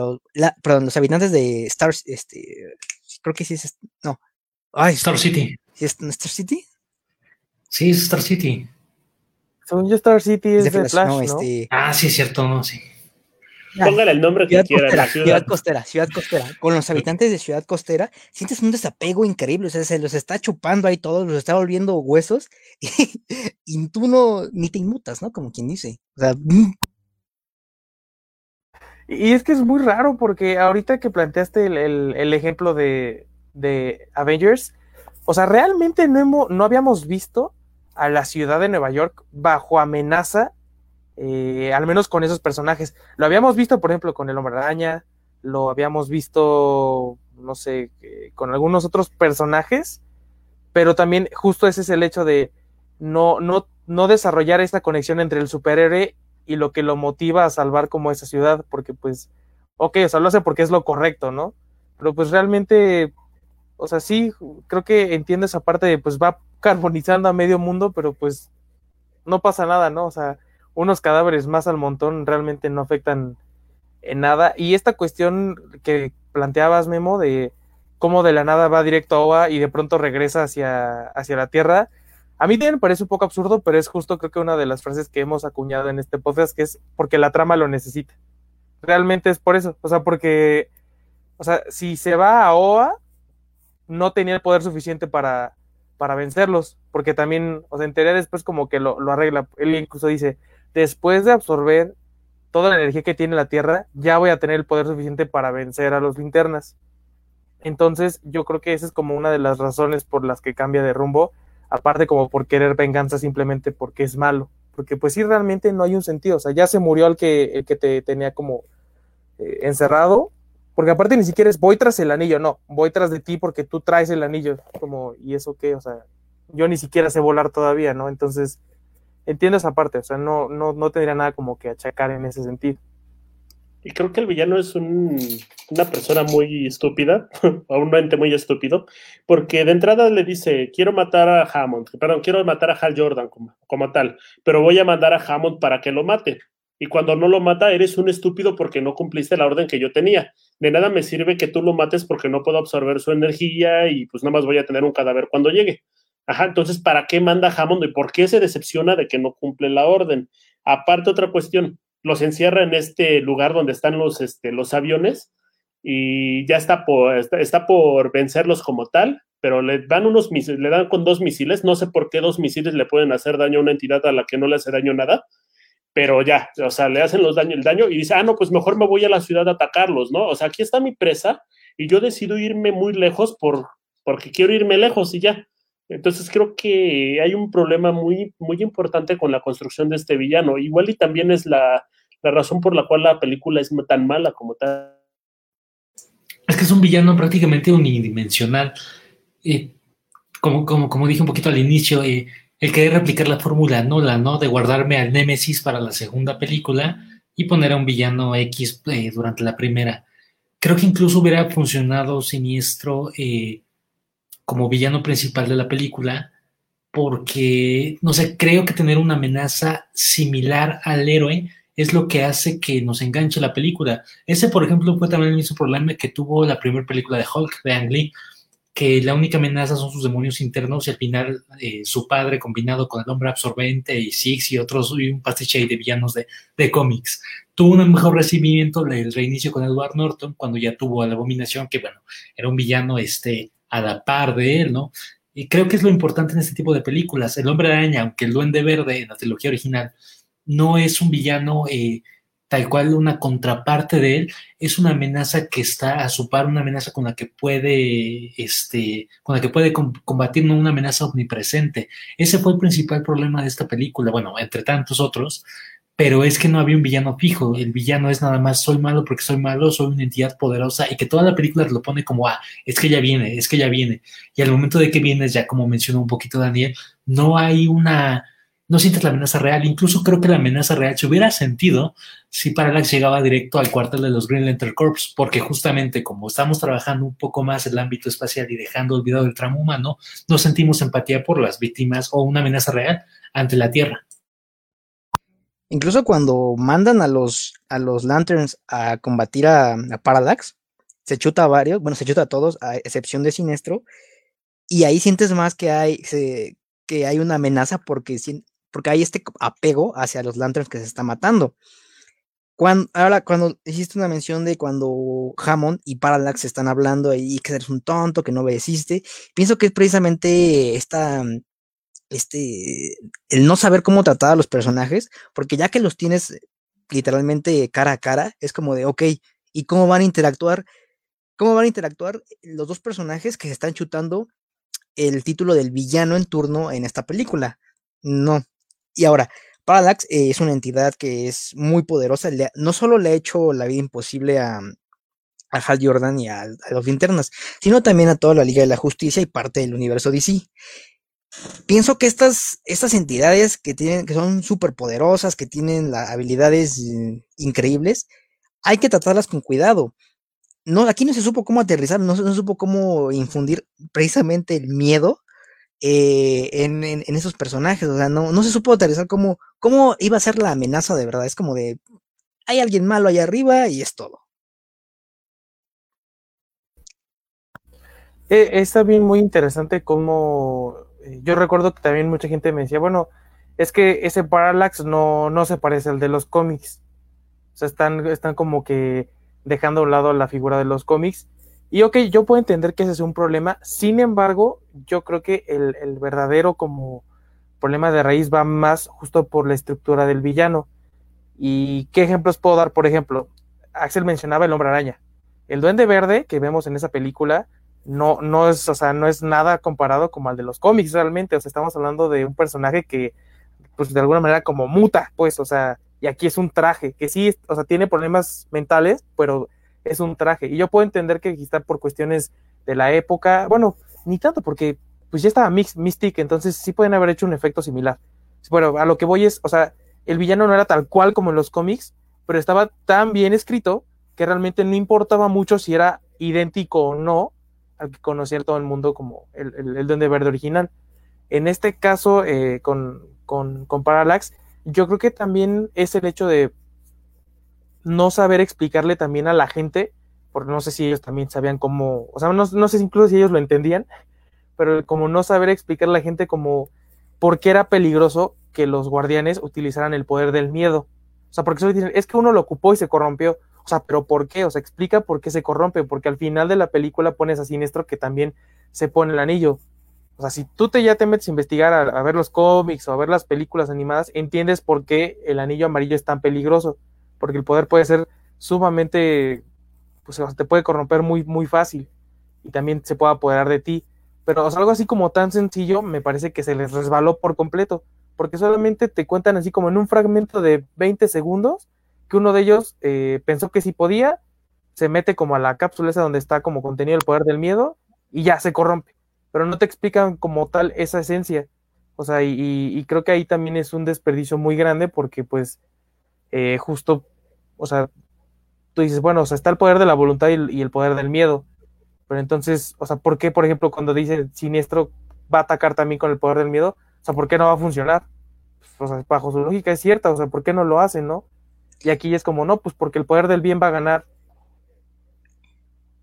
[0.62, 2.76] perdón, los habitantes de Star, este,
[3.22, 4.20] creo que sí es, no,
[4.74, 5.56] Ay, Star City.
[5.72, 6.66] ¿Sí es Star City?
[7.66, 8.68] Sí, es Star City.
[9.64, 11.22] Según yo, Star City es de, Flash, ¿no?
[11.22, 12.78] Este ah, sí, es cierto, no, sí.
[13.78, 15.06] Póngale el nombre que quiera.
[15.06, 15.44] ciudad.
[15.46, 16.46] Costera, Ciudad Costera.
[16.60, 19.68] Con los habitantes de Ciudad Costera, sientes un desapego increíble.
[19.68, 22.48] O sea, se los está chupando ahí todos, los está volviendo huesos.
[23.64, 25.32] Y, tú no, ni te inmutas, ¿no?
[25.32, 26.00] Como quien dice.
[26.16, 26.34] O sea.
[26.34, 26.72] Mm.
[29.08, 34.74] Y es que es muy raro porque ahorita que planteaste el, ejemplo de, de, Avengers,
[35.24, 37.54] o sea, realmente no, hemos, no habíamos visto
[37.94, 40.52] a la ciudad de Nueva York bajo amenaza
[41.16, 42.94] eh, al menos con esos personajes.
[43.16, 45.04] Lo habíamos visto, por ejemplo, con el Hombre Araña,
[45.42, 47.90] lo habíamos visto, no sé,
[48.34, 50.00] con algunos otros personajes,
[50.72, 52.52] pero también justo ese es el hecho de
[52.98, 56.14] no, no, no desarrollar esta conexión entre el superhéroe
[56.46, 59.30] y lo que lo motiva a salvar como esa ciudad, porque pues,
[59.76, 61.54] ok, o sea, lo hace porque es lo correcto, ¿no?
[61.98, 63.12] Pero pues realmente,
[63.76, 64.32] o sea, sí,
[64.66, 68.50] creo que entiendo esa parte de pues va carbonizando a medio mundo, pero pues
[69.24, 70.06] no pasa nada, ¿no?
[70.06, 70.38] O sea,
[70.74, 73.36] unos cadáveres más al montón realmente no afectan
[74.02, 74.54] en nada.
[74.56, 77.52] Y esta cuestión que planteabas, Memo, de
[77.98, 81.46] cómo de la nada va directo a Oa y de pronto regresa hacia, hacia la
[81.46, 81.88] Tierra,
[82.42, 84.66] a mí también me parece un poco absurdo, pero es justo creo que una de
[84.66, 88.14] las frases que hemos acuñado en este podcast, que es porque la trama lo necesita.
[88.80, 90.68] Realmente es por eso, o sea, porque,
[91.36, 92.96] o sea, si se va a Oa,
[93.86, 95.54] no tenía el poder suficiente para,
[95.98, 99.76] para vencerlos, porque también, o sea, en teoría después como que lo, lo arregla, él
[99.76, 100.38] incluso dice,
[100.74, 101.94] después de absorber
[102.50, 105.50] toda la energía que tiene la Tierra, ya voy a tener el poder suficiente para
[105.50, 106.76] vencer a los linternas.
[107.60, 110.82] Entonces, yo creo que esa es como una de las razones por las que cambia
[110.82, 111.32] de rumbo,
[111.70, 115.94] aparte como por querer venganza simplemente porque es malo, porque pues sí, realmente no hay
[115.94, 118.64] un sentido, o sea, ya se murió el que, el que te tenía como
[119.38, 120.30] eh, encerrado,
[120.74, 123.64] porque aparte ni siquiera es voy tras el anillo, no, voy tras de ti porque
[123.64, 125.74] tú traes el anillo, como, ¿y eso qué?
[125.74, 126.04] O sea,
[126.48, 128.08] yo ni siquiera sé volar todavía, ¿no?
[128.08, 128.58] Entonces,
[129.26, 132.42] entiendo esa parte, o sea, no, no, no tendría nada como que achacar en ese
[132.42, 132.78] sentido.
[133.84, 135.18] Y creo que el villano es un,
[135.70, 137.28] una persona muy estúpida,
[137.66, 138.86] o un ente muy estúpido,
[139.26, 143.28] porque de entrada le dice, quiero matar a Hammond, perdón, quiero matar a Hal Jordan
[143.28, 146.38] como, como tal, pero voy a mandar a Hammond para que lo mate
[146.82, 149.92] y cuando no lo mata eres un estúpido porque no cumpliste la orden que yo
[149.92, 150.34] tenía.
[150.58, 154.06] De nada me sirve que tú lo mates porque no puedo absorber su energía y
[154.06, 155.84] pues nada más voy a tener un cadáver cuando llegue.
[156.26, 159.68] Ajá, entonces, ¿para qué manda Hammond y por qué se decepciona de que no cumple
[159.70, 160.28] la orden?
[160.64, 165.32] Aparte, otra cuestión, los encierra en este lugar donde están los, este, los aviones
[165.82, 170.70] y ya está por, está, por vencerlos como tal, pero le dan unos misiles, le
[170.70, 173.62] dan con dos misiles, no sé por qué dos misiles le pueden hacer daño a
[173.62, 175.24] una entidad a la que no le hace daño nada,
[175.92, 178.50] pero ya, o sea, le hacen los daño, el daño y dice, ah, no, pues
[178.50, 180.26] mejor me voy a la ciudad a atacarlos, ¿no?
[180.28, 181.42] O sea, aquí está mi presa
[181.76, 183.66] y yo decido irme muy lejos por,
[184.04, 185.48] porque quiero irme lejos y ya.
[185.95, 190.59] Entonces creo que hay un problema muy, muy importante con la construcción de este villano.
[190.59, 191.86] Igual y también es la,
[192.22, 194.97] la razón por la cual la película es tan mala como tal.
[196.47, 198.72] Es que es un villano prácticamente unidimensional.
[199.45, 199.70] Eh,
[200.40, 202.26] como, como, como dije un poquito al inicio, eh,
[202.59, 204.38] el querer replicar la fórmula Nola, ¿no?
[204.38, 209.11] De guardarme al Némesis para la segunda película y poner a un villano X eh,
[209.12, 210.05] durante la primera.
[210.61, 213.61] Creo que incluso hubiera funcionado Siniestro eh,
[214.45, 216.32] como villano principal de la película,
[216.90, 222.61] porque, no sé, creo que tener una amenaza similar al héroe es lo que hace
[222.61, 224.05] que nos enganche la película.
[224.26, 227.62] Ese, por ejemplo, fue también el mismo problema que tuvo la primera película de Hulk,
[227.64, 228.12] de Ang Lee
[228.74, 232.88] que la única amenaza son sus demonios internos y al final eh, su padre combinado
[232.88, 236.26] con el hombre absorbente y Six y otros y un pastiche de villanos de,
[236.57, 237.22] de cómics.
[237.55, 241.68] Tuvo un mejor recibimiento el reinicio con Edward Norton cuando ya tuvo a la abominación,
[241.68, 242.01] que bueno,
[242.34, 244.92] era un villano este, a la par de él, ¿no?
[245.34, 247.38] Y creo que es lo importante en este tipo de películas.
[247.38, 249.92] El hombre araña, aunque el duende verde en la trilogía original
[250.44, 252.02] no es un villano eh,
[252.48, 256.60] tal cual una contraparte de él, es una amenaza que está a su par, una
[256.60, 261.88] amenaza con la que puede, este, con la que puede combatir, no una amenaza omnipresente.
[262.18, 265.44] Ese fue el principal problema de esta película, bueno, entre tantos otros,
[265.97, 267.57] pero es que no había un villano fijo.
[267.57, 270.97] El villano es nada más soy malo porque soy malo, soy una entidad poderosa y
[270.97, 273.68] que toda la película lo pone como, ah, es que ya viene, es que ya
[273.68, 274.03] viene.
[274.34, 276.74] Y al momento de que viene, ya como mencionó un poquito Daniel,
[277.07, 278.24] no hay una
[278.72, 279.66] no sientes la amenaza real.
[279.66, 281.95] Incluso creo que la amenaza real se hubiera sentido
[282.30, 286.59] si Parallax llegaba directo al cuartel de los Green Lantern Corps, porque justamente como estamos
[286.59, 290.80] trabajando un poco más el ámbito espacial y dejando olvidado el tramo humano, no sentimos
[290.80, 294.07] empatía por las víctimas o una amenaza real ante la Tierra.
[295.72, 300.58] Incluso cuando mandan a los, a los Lanterns a combatir a, Parallax,
[301.02, 303.82] se chuta a varios, bueno, se chuta a todos, a excepción de Sinestro,
[304.68, 306.02] y ahí sientes más que hay,
[306.86, 308.20] que hay una amenaza porque
[308.70, 311.56] porque hay este apego hacia los lanterns que se está matando.
[312.54, 317.54] Cuando, ahora, cuando hiciste una mención de cuando Hammond y Parallax están hablando y que
[317.54, 319.02] eres un tonto, que no obedeciste,
[319.34, 321.24] pienso que es precisamente esta,
[322.12, 322.96] este,
[323.28, 326.38] el no saber cómo tratar a los personajes, porque ya que los tienes
[326.90, 329.02] literalmente cara a cara, es como de, ok,
[329.52, 330.64] ¿y cómo van a interactuar?
[331.36, 334.28] ¿Cómo van a interactuar los dos personajes que se están chutando
[334.96, 337.58] el título del villano en turno en esta película?
[338.02, 338.44] No,
[338.94, 339.30] y ahora,
[339.64, 343.66] Parallax eh, es una entidad que es muy poderosa, no solo le ha hecho la
[343.66, 344.60] vida imposible a,
[345.52, 348.76] a Hal Jordan y a, los linternas, sino también a toda la Liga de la
[348.76, 350.40] Justicia y parte del universo DC.
[351.66, 357.24] Pienso que estas, estas entidades que, tienen, que son súper poderosas, que tienen habilidades eh,
[357.37, 358.07] increíbles,
[358.62, 359.95] hay que tratarlas con cuidado.
[360.64, 365.20] No, aquí no se supo cómo aterrizar, no, se supo cómo infundir precisamente el miedo
[365.80, 366.85] eh, en,
[367.16, 367.89] esos personajes.
[367.89, 371.07] O sea, no, no se supo aterrizar cómo, cómo iba a ser la amenaza de
[371.07, 371.26] verdad.
[371.26, 371.80] Es como de,
[372.47, 374.20] hay alguien malo allá arriba y es todo.
[378.28, 380.91] Eh, está bien muy interesante como eh,
[381.22, 383.09] yo recuerdo que también mucha gente me decía, bueno,
[383.57, 386.80] es que ese Parallax no, no se parece al de los cómics.
[387.55, 389.09] O sea, están, están como que
[389.44, 391.28] dejando a un lado la figura de los cómics.
[391.70, 393.59] Y ok, yo puedo entender que ese es un problema.
[393.62, 397.05] Sin embargo, yo creo que el, el verdadero como
[397.61, 400.66] problema de raíz va más justo por la estructura del villano.
[401.38, 402.72] ¿Y qué ejemplos puedo dar?
[402.72, 403.28] Por ejemplo,
[403.72, 405.00] Axel mencionaba el hombre araña.
[405.48, 407.48] El duende verde que vemos en esa película
[407.85, 411.37] no, no es, o sea, no es nada comparado como al de los cómics realmente.
[411.37, 413.14] O sea, estamos hablando de un personaje que,
[413.76, 417.09] pues de alguna manera como muta, pues, o sea, y aquí es un traje, que
[417.09, 419.49] sí, o sea, tiene problemas mentales, pero
[419.85, 420.47] es un traje.
[420.47, 422.33] Y yo puedo entender que quizá por cuestiones
[422.66, 424.78] de la época, bueno, ni tanto, porque
[425.11, 427.99] pues ya estaba Mix, Mystic, entonces sí pueden haber hecho un efecto similar.
[428.51, 429.74] Bueno, a lo que voy es, o sea,
[430.07, 431.95] el villano no era tal cual como en los cómics,
[432.26, 433.85] pero estaba tan bien escrito
[434.16, 437.33] que realmente no importaba mucho si era idéntico o no
[437.83, 440.70] al que conocía todo el mundo como el, el, Duende Verde original.
[441.30, 446.26] En este caso, eh, con, con, con, Parallax, yo creo que también es el hecho
[446.28, 446.53] de
[447.83, 449.93] no saber explicarle también a la gente,
[450.30, 453.16] porque no sé si ellos también sabían cómo, o sea, no, no sé incluso si
[453.16, 453.87] ellos lo entendían,
[454.57, 456.68] pero como no saber explicarle a la gente como
[457.18, 460.87] por qué era peligroso que los guardianes utilizaran el poder del miedo.
[461.30, 463.39] O sea, porque solo dicen, es que uno lo ocupó y se corrompió.
[463.64, 464.44] O sea, pero ¿por qué?
[464.44, 467.44] O sea, explica por qué se corrompe, porque al final de la película pones a
[467.44, 468.34] Siniestro que también
[468.72, 469.58] se pone el anillo.
[470.16, 472.92] O sea, si tú te ya te metes a investigar, a, ver los cómics o
[472.92, 476.76] a ver las películas animadas, entiendes por qué el anillo amarillo es tan peligroso.
[477.18, 478.08] Porque el poder puede ser
[478.38, 479.44] sumamente,
[480.04, 481.88] pues te puede corromper muy, muy fácil.
[482.44, 483.84] Y también se puede apoderar de ti.
[484.24, 487.84] Pero algo así como tan sencillo, me parece que se les resbaló por completo.
[488.16, 491.68] Porque solamente te cuentan así como en un fragmento de 20 segundos
[492.12, 494.20] que uno de ellos eh, pensó que si podía,
[494.74, 497.78] se mete como a la cápsula esa donde está como contenido el poder del miedo
[498.10, 498.94] y ya se corrompe.
[499.30, 501.48] Pero no te explican como tal esa esencia.
[501.96, 505.58] O sea, y, creo que ahí también es un desperdicio muy grande porque pues
[506.32, 507.06] eh, justo,
[507.56, 507.88] o sea,
[508.74, 511.08] tú dices, bueno, o sea, está el poder de la voluntad y, el poder del
[511.08, 511.46] miedo.
[512.08, 514.90] Pero entonces, o sea, ¿por qué, por ejemplo, cuando dice siniestro
[515.34, 516.76] va a atacar también con el poder del miedo?
[517.00, 518.02] O sea, ¿por qué no va a funcionar?
[518.76, 521.24] O sea, bajo su lógica es cierta, o sea, ¿por qué no lo hacen, no?
[521.85, 524.07] Y aquí es como, no, pues porque el poder del bien va a ganar.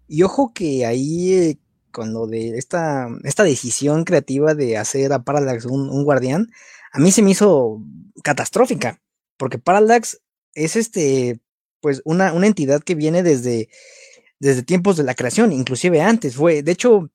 [0.07, 1.57] Y ojo que ahí, eh,
[1.91, 6.51] con lo de esta, esta decisión creativa de hacer a Parallax un, guardián,
[6.91, 7.81] a mí se me hizo
[8.23, 8.99] catastrófica,
[9.37, 10.19] porque Parallax
[10.53, 11.39] es este,
[11.81, 13.69] pues una, una entidad que viene desde,
[14.39, 17.09] desde tiempos de la creación, inclusive antes, fue, de hecho,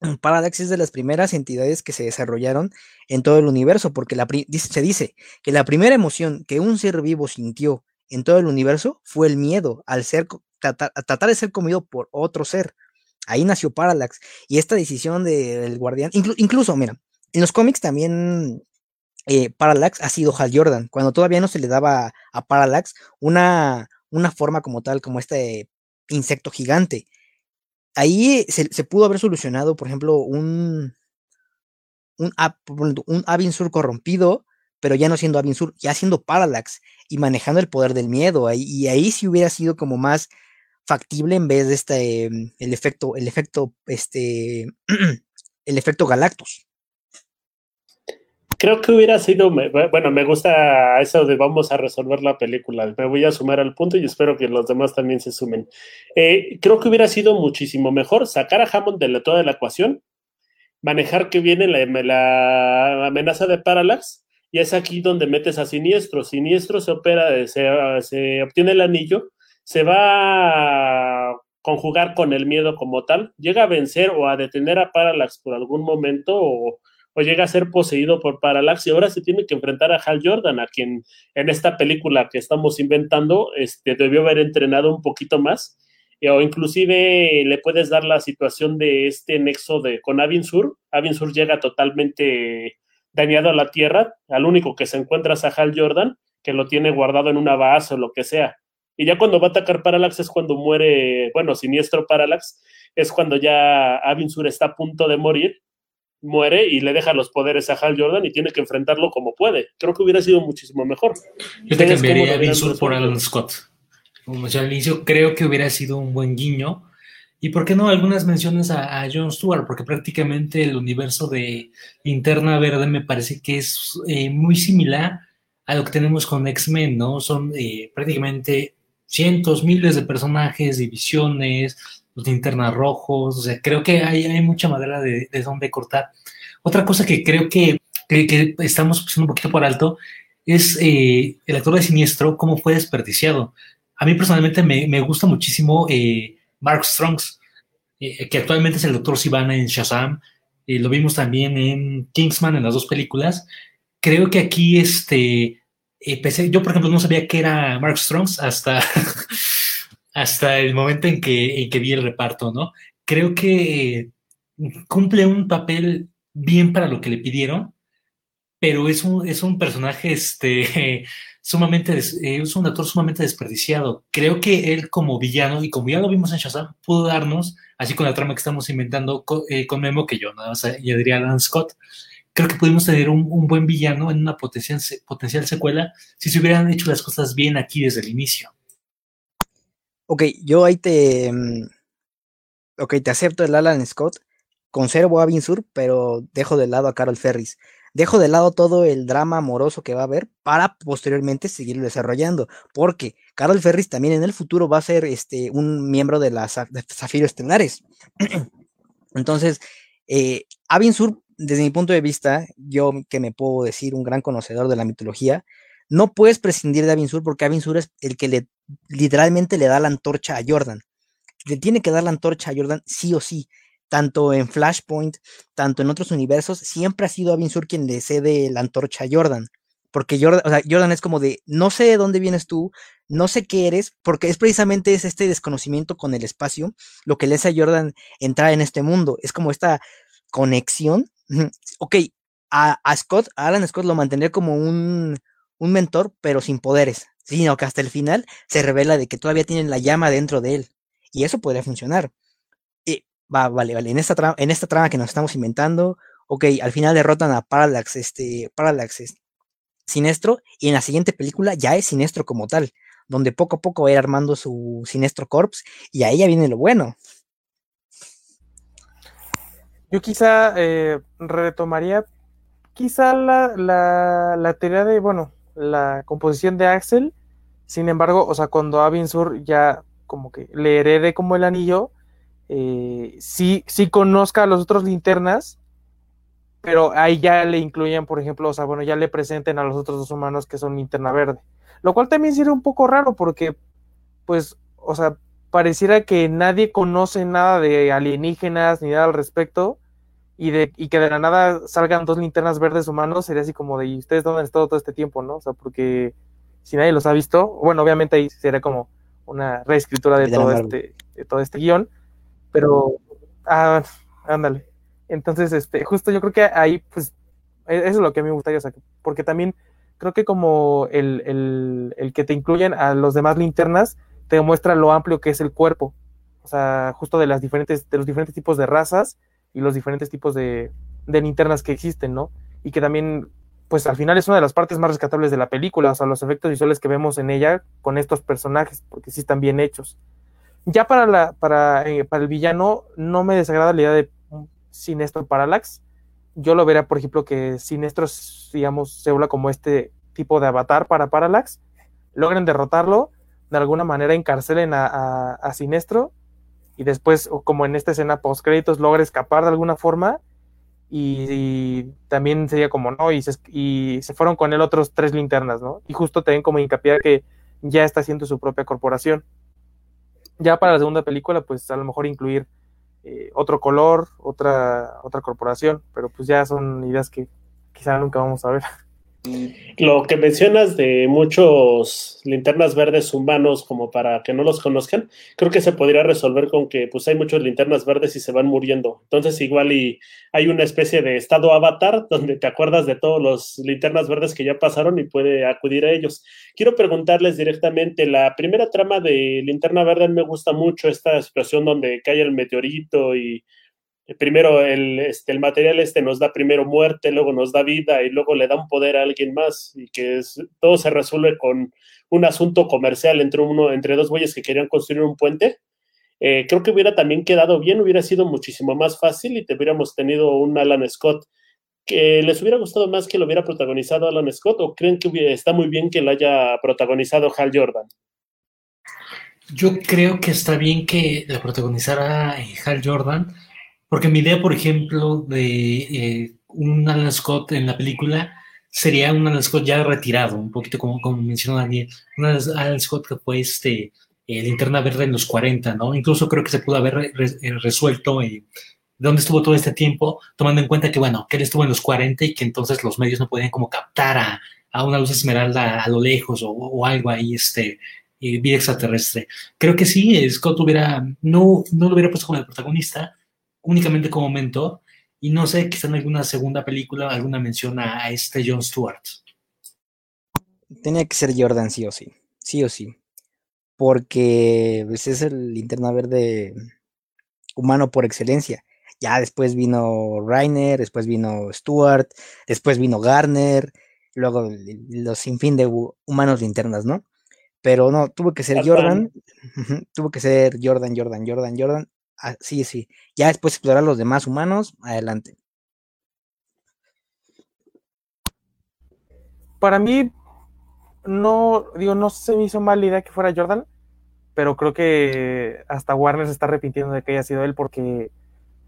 [0.20, 2.70] Parallax es de las primeras entidades que se desarrollaron
[3.08, 4.16] en todo el universo, porque
[4.58, 9.00] se dice que la primera emoción que un ser vivo sintió en todo el universo
[9.04, 10.28] fue el miedo al ser,
[10.60, 12.74] tratar, de ser comido por otro ser.
[13.26, 14.20] Ahí nació Parallax.
[14.48, 17.00] Y esta decisión del guardián, incluso, mira,
[17.32, 18.62] en los cómics también
[19.26, 23.88] eh, Parallax ha sido Hal Jordan, cuando todavía no se le daba a Parallax una,
[24.10, 25.68] una forma como tal, como este
[26.08, 27.08] insecto gigante
[27.96, 30.94] ahí se, pudo haber solucionado, por ejemplo, un,
[32.18, 32.32] un,
[33.06, 34.46] un corrompido,
[34.80, 38.46] pero ya no siendo Avinsur, ya siendo Parallax y manejando el poder del miedo.
[38.46, 40.28] Ahí, y ahí sí hubiera sido como más
[40.86, 44.66] factible en vez de este, el efecto, el efecto, este,
[45.64, 46.65] el efecto Galactus
[48.58, 52.94] creo que hubiera sido, bueno, me gusta eso de vamos a resolver la película.
[52.96, 55.68] Me voy a sumar al punto y espero que los demás también se sumen.
[56.14, 60.02] Eh, creo que hubiera sido muchísimo mejor sacar a Hammond de toda la ecuación,
[60.82, 66.24] manejar que viene la, amenaza de Parallax, y es aquí donde metes a Siniestro.
[66.24, 67.68] Siniestro se opera, se,
[68.00, 69.30] se obtiene el anillo,
[69.64, 74.78] se va a conjugar con el miedo como tal, llega a vencer o a detener
[74.78, 76.78] a Parallax por algún momento o
[77.18, 80.20] o llega a ser poseído por Parallax y ahora se tiene que enfrentar a Hal
[80.22, 81.02] Jordan, a quien
[81.34, 85.78] en esta película que estamos inventando este, debió haber entrenado un poquito más,
[86.20, 90.76] eh, o inclusive le puedes dar la situación de este nexo de, con Avinsur.
[90.90, 92.76] Avinsur llega totalmente
[93.14, 96.66] dañado a la Tierra, al único que se encuentra es a Hal Jordan, que lo
[96.66, 98.58] tiene guardado en una base o lo que sea.
[98.94, 102.62] Y ya cuando va a atacar Parallax es cuando muere, bueno, siniestro Parallax,
[102.94, 105.62] es cuando ya Avinsur está a punto de morir,
[106.22, 109.68] muere y le deja los poderes a Hal Jordan y tiene que enfrentarlo como puede.
[109.78, 111.14] Creo que hubiera sido muchísimo mejor.
[111.64, 113.52] Yo te cambiaría a Avinsur por Alan Scott.
[114.24, 116.82] Como ya al inicio, creo que hubiera sido un buen guiño.
[117.38, 121.70] Y por qué no algunas menciones a, a John Stewart, porque prácticamente el universo de
[122.02, 125.20] Interna Verde me parece que es eh, muy similar
[125.66, 127.20] a lo que tenemos con X-Men, ¿no?
[127.20, 128.74] Son eh, prácticamente
[129.06, 131.76] cientos, miles de personajes, divisiones,
[132.16, 136.06] los linternas rojos, o sea, creo que hay, mucha madera de, de dónde cortar.
[136.62, 139.98] Otra cosa que creo que, estamos pasando un poquito por alto
[140.44, 143.54] es eh, el actor de Siniestro, cómo fue desperdiciado.
[143.96, 147.38] A mí personalmente me, gusta muchísimo eh, Mark Strongs,
[148.00, 150.20] eh, que actualmente es el doctor Sivana en Shazam,
[150.66, 153.46] lo vimos también en Kingsman en las dos películas.
[154.00, 155.62] Creo que aquí, este,
[156.00, 158.80] eh, yo por ejemplo no sabía que era Mark Strongs hasta,
[160.16, 162.72] hasta el momento en que, en que vi el reparto, ¿no?
[163.04, 164.12] Creo que
[164.88, 167.74] cumple un papel bien para lo que le pidieron,
[168.58, 171.04] pero es un, es un personaje este,
[171.42, 174.06] sumamente, es un actor sumamente desperdiciado.
[174.10, 177.92] Creo que él como villano, y como ya lo vimos en Shazam, pudo darnos, así
[177.92, 180.96] con la trama que estamos inventando con, eh, con Memo, que yo nada más ya
[180.96, 181.74] diría Alan Scott,
[182.32, 186.38] creo que pudimos tener un, un, buen villano en una potencial, potencial secuela si se
[186.40, 188.56] hubieran hecho las cosas bien aquí desde el inicio.
[190.06, 191.32] Ok, yo ahí te.
[192.78, 194.18] Ok, te acepto el Alan Scott.
[194.70, 197.56] Conservo a Vinsur, pero dejo de lado a Carol Ferris.
[197.94, 202.46] Dejo de lado todo el drama amoroso que va a haber para posteriormente seguirlo desarrollando.
[202.74, 206.60] Porque Carol Ferris también en el futuro va a ser este, un miembro de las
[206.92, 207.82] Zafiro Estelares.
[209.14, 209.60] Entonces,
[210.08, 214.68] eh, Avinsur, desde mi punto de vista, yo que me puedo decir un gran conocedor
[214.68, 215.44] de la mitología,
[215.88, 218.48] no puedes prescindir de Avinsur porque Avinsur es el que le
[218.88, 220.80] literalmente le da la antorcha a Jordan.
[221.44, 223.48] Le tiene que dar la antorcha a Jordan sí o sí.
[223.88, 225.18] Tanto en Flashpoint,
[225.54, 229.46] tanto en otros universos, siempre ha sido Avinsur quien le cede la antorcha a Jordan.
[229.92, 232.70] Porque Jordan es como de, no sé de dónde vienes tú,
[233.08, 237.26] no sé qué eres, porque es precisamente es este desconocimiento con el espacio lo que
[237.26, 239.16] le hace a Jordan entrar en este mundo.
[239.22, 239.80] Es como esta
[240.30, 241.10] conexión.
[241.78, 241.96] Ok,
[242.50, 245.16] a, a Scott, a Alan Scott lo mantendría como un,
[245.58, 249.44] un mentor, pero sin poderes, sino que hasta el final se revela de que todavía
[249.44, 250.68] tienen la llama dentro de él.
[251.12, 252.12] Y eso podría funcionar.
[252.84, 253.04] Y
[253.34, 253.90] va, vale, vale.
[253.90, 255.98] En esta, trama, en esta trama que nos estamos inventando,
[256.28, 259.16] ok, al final derrotan a Parallax, este, Parallax es
[259.86, 262.72] Sinestro, y en la siguiente película ya es Sinestro como tal,
[263.08, 266.96] donde poco a poco va armando su Sinestro Corps, y ahí ya viene lo bueno.
[269.90, 272.04] Yo quizá eh, retomaría
[272.74, 277.14] quizá la, la, la teoría de, bueno, la composición de Axel.
[277.66, 281.90] Sin embargo, o sea, cuando Avinsur ya como que le herede como el anillo,
[282.48, 285.58] eh, sí, sí conozca a los otros linternas,
[286.60, 289.76] pero ahí ya le incluyen, por ejemplo, o sea, bueno, ya le presenten a los
[289.76, 291.40] otros dos humanos que son linterna verde.
[291.82, 293.56] Lo cual también sería un poco raro porque,
[294.24, 295.16] pues, o sea,
[295.50, 299.78] pareciera que nadie conoce nada de alienígenas ni nada al respecto
[300.38, 303.78] y, de, y que de la nada salgan dos linternas verdes humanos, sería así como
[303.78, 305.36] de, ¿y ustedes dónde han estado todo este tiempo, no?
[305.36, 306.14] O sea, porque
[306.62, 308.88] si nadie los ha visto, bueno, obviamente ahí sería como
[309.24, 311.88] una reescritura de, todo este, de todo este guion,
[312.52, 312.96] pero,
[313.46, 313.82] ah,
[314.24, 314.66] ándale.
[315.08, 317.14] Entonces, este, justo yo creo que ahí, pues,
[317.66, 318.72] eso es lo que a mí me gustaría, o sea,
[319.02, 319.54] porque también
[319.98, 323.96] creo que como el, el, el que te incluyen a los demás linternas,
[324.28, 325.94] te muestra lo amplio que es el cuerpo,
[326.42, 329.18] o sea, justo de las diferentes, de los diferentes tipos de razas,
[329.56, 330.70] y los diferentes tipos de,
[331.06, 332.30] de, linternas que existen, ¿no?
[332.62, 333.30] Y que también,
[333.68, 336.06] pues al final es una de las partes más rescatables de la película, o sea,
[336.06, 339.96] los efectos visuales que vemos en ella con estos personajes, porque sí están bien hechos.
[340.66, 344.10] Ya para, la, para, eh, para el villano, no me desagrada la idea de
[344.72, 345.80] Sinestro Parallax.
[346.34, 348.06] Yo lo vería, por ejemplo, que Sinestro,
[348.52, 351.60] digamos, se habla como este tipo de avatar para Parallax,
[352.12, 353.10] logren derrotarlo,
[353.48, 356.12] de alguna manera encarcelen a, a, a Sinestro
[356.76, 360.20] y después, como en esta escena post créditos, logra escapar de alguna forma
[360.90, 363.10] y, también sería como, ¿no?
[363.12, 365.82] Y se, y se, fueron con él otros tres linternas, ¿no?
[365.88, 367.24] Y justo también como hincapié que
[367.62, 369.24] ya está haciendo su propia corporación.
[370.38, 372.46] Ya para la segunda película, pues a lo mejor incluir
[373.04, 377.28] eh, otro color, otra, otra corporación, pero pues ya son ideas que
[377.72, 378.62] quizá nunca vamos a ver.
[379.78, 385.50] Lo que mencionas de muchos linternas verdes humanos como para que no los conozcan, creo
[385.50, 389.00] que se podría resolver con que pues hay muchos linternas verdes y se van muriendo.
[389.02, 390.00] Entonces igual y
[390.32, 394.44] hay una especie de estado avatar donde te acuerdas de todos los linternas verdes que
[394.44, 396.24] ya pasaron y puede acudir a ellos.
[396.54, 402.00] Quiero preguntarles directamente, la primera trama de Linterna Verde me gusta mucho esta situación donde
[402.02, 403.44] cae el meteorito y
[404.14, 408.10] primero el, este, el material este nos da primero muerte, luego nos da vida y
[408.10, 410.20] luego le da un poder a alguien más y que
[410.60, 411.72] todo se resuelve con
[412.08, 415.58] un asunto comercial entre, uno, entre dos güeyes que querían construir un puente.
[416.20, 419.94] Eh, creo que hubiera también quedado bien, hubiera sido muchísimo más fácil y te hubiéramos
[419.94, 421.26] tenido un Alan Scott
[421.84, 425.52] que les hubiera gustado más que lo hubiera protagonizado Alan Scott o creen que está
[425.52, 427.86] muy bien que lo haya protagonizado Hal Jordan.
[429.54, 433.28] Yo creo que está bien que lo protagonizara eh, Hal Jordan
[433.88, 438.34] porque mi idea, por ejemplo, de eh, un Alan Scott en la película
[438.70, 443.06] sería un Alan Scott ya retirado, un poquito como, como mencionó Daniel, un Alan Scott
[443.08, 443.92] que fue este,
[444.28, 445.94] eh, linterna verde en los 40, ¿no?
[445.94, 448.44] Incluso creo que se pudo haber eh, resuelto eh,
[448.98, 451.80] dónde estuvo todo este tiempo, tomando en cuenta que, bueno, que él estuvo en los
[451.80, 454.40] 40 y que entonces los medios no podían como captar a,
[454.72, 457.78] a una luz esmeralda a lo lejos o, o algo ahí, este,
[458.18, 459.28] vida extraterrestre.
[459.58, 463.14] Creo que sí, Scott hubiera, no, no lo hubiera puesto como el protagonista,
[463.66, 464.80] únicamente como mentor.
[465.20, 469.02] Y no sé, quizá en alguna segunda película alguna mención a, este John Stewart.
[470.82, 472.96] Tenía que ser Jordan sí o sí, sí o sí.
[473.76, 476.54] Porque pues, es el linterna verde
[477.54, 478.64] humano por excelencia.
[479.00, 482.08] Ya después vino Rainer, después vino Stewart,
[482.46, 483.72] después vino Garner,
[484.14, 484.50] luego
[484.88, 485.66] los sinfín de
[486.06, 487.04] humanos linternas, ¿no?
[487.60, 489.12] Pero no, tuvo que ser Jordan,
[489.94, 491.88] tuvo que ser Jordan, Jordan, Jordan, Jordan,
[492.40, 492.88] sí, sí.
[493.14, 495.36] Ya después explorar los demás humanos, adelante.
[499.58, 500.12] Para mí,
[501.04, 503.66] no, digo, no se me hizo mal la idea que fuera Jordan,
[504.34, 508.10] pero creo que hasta Warner se está arrepintiendo de que haya sido él porque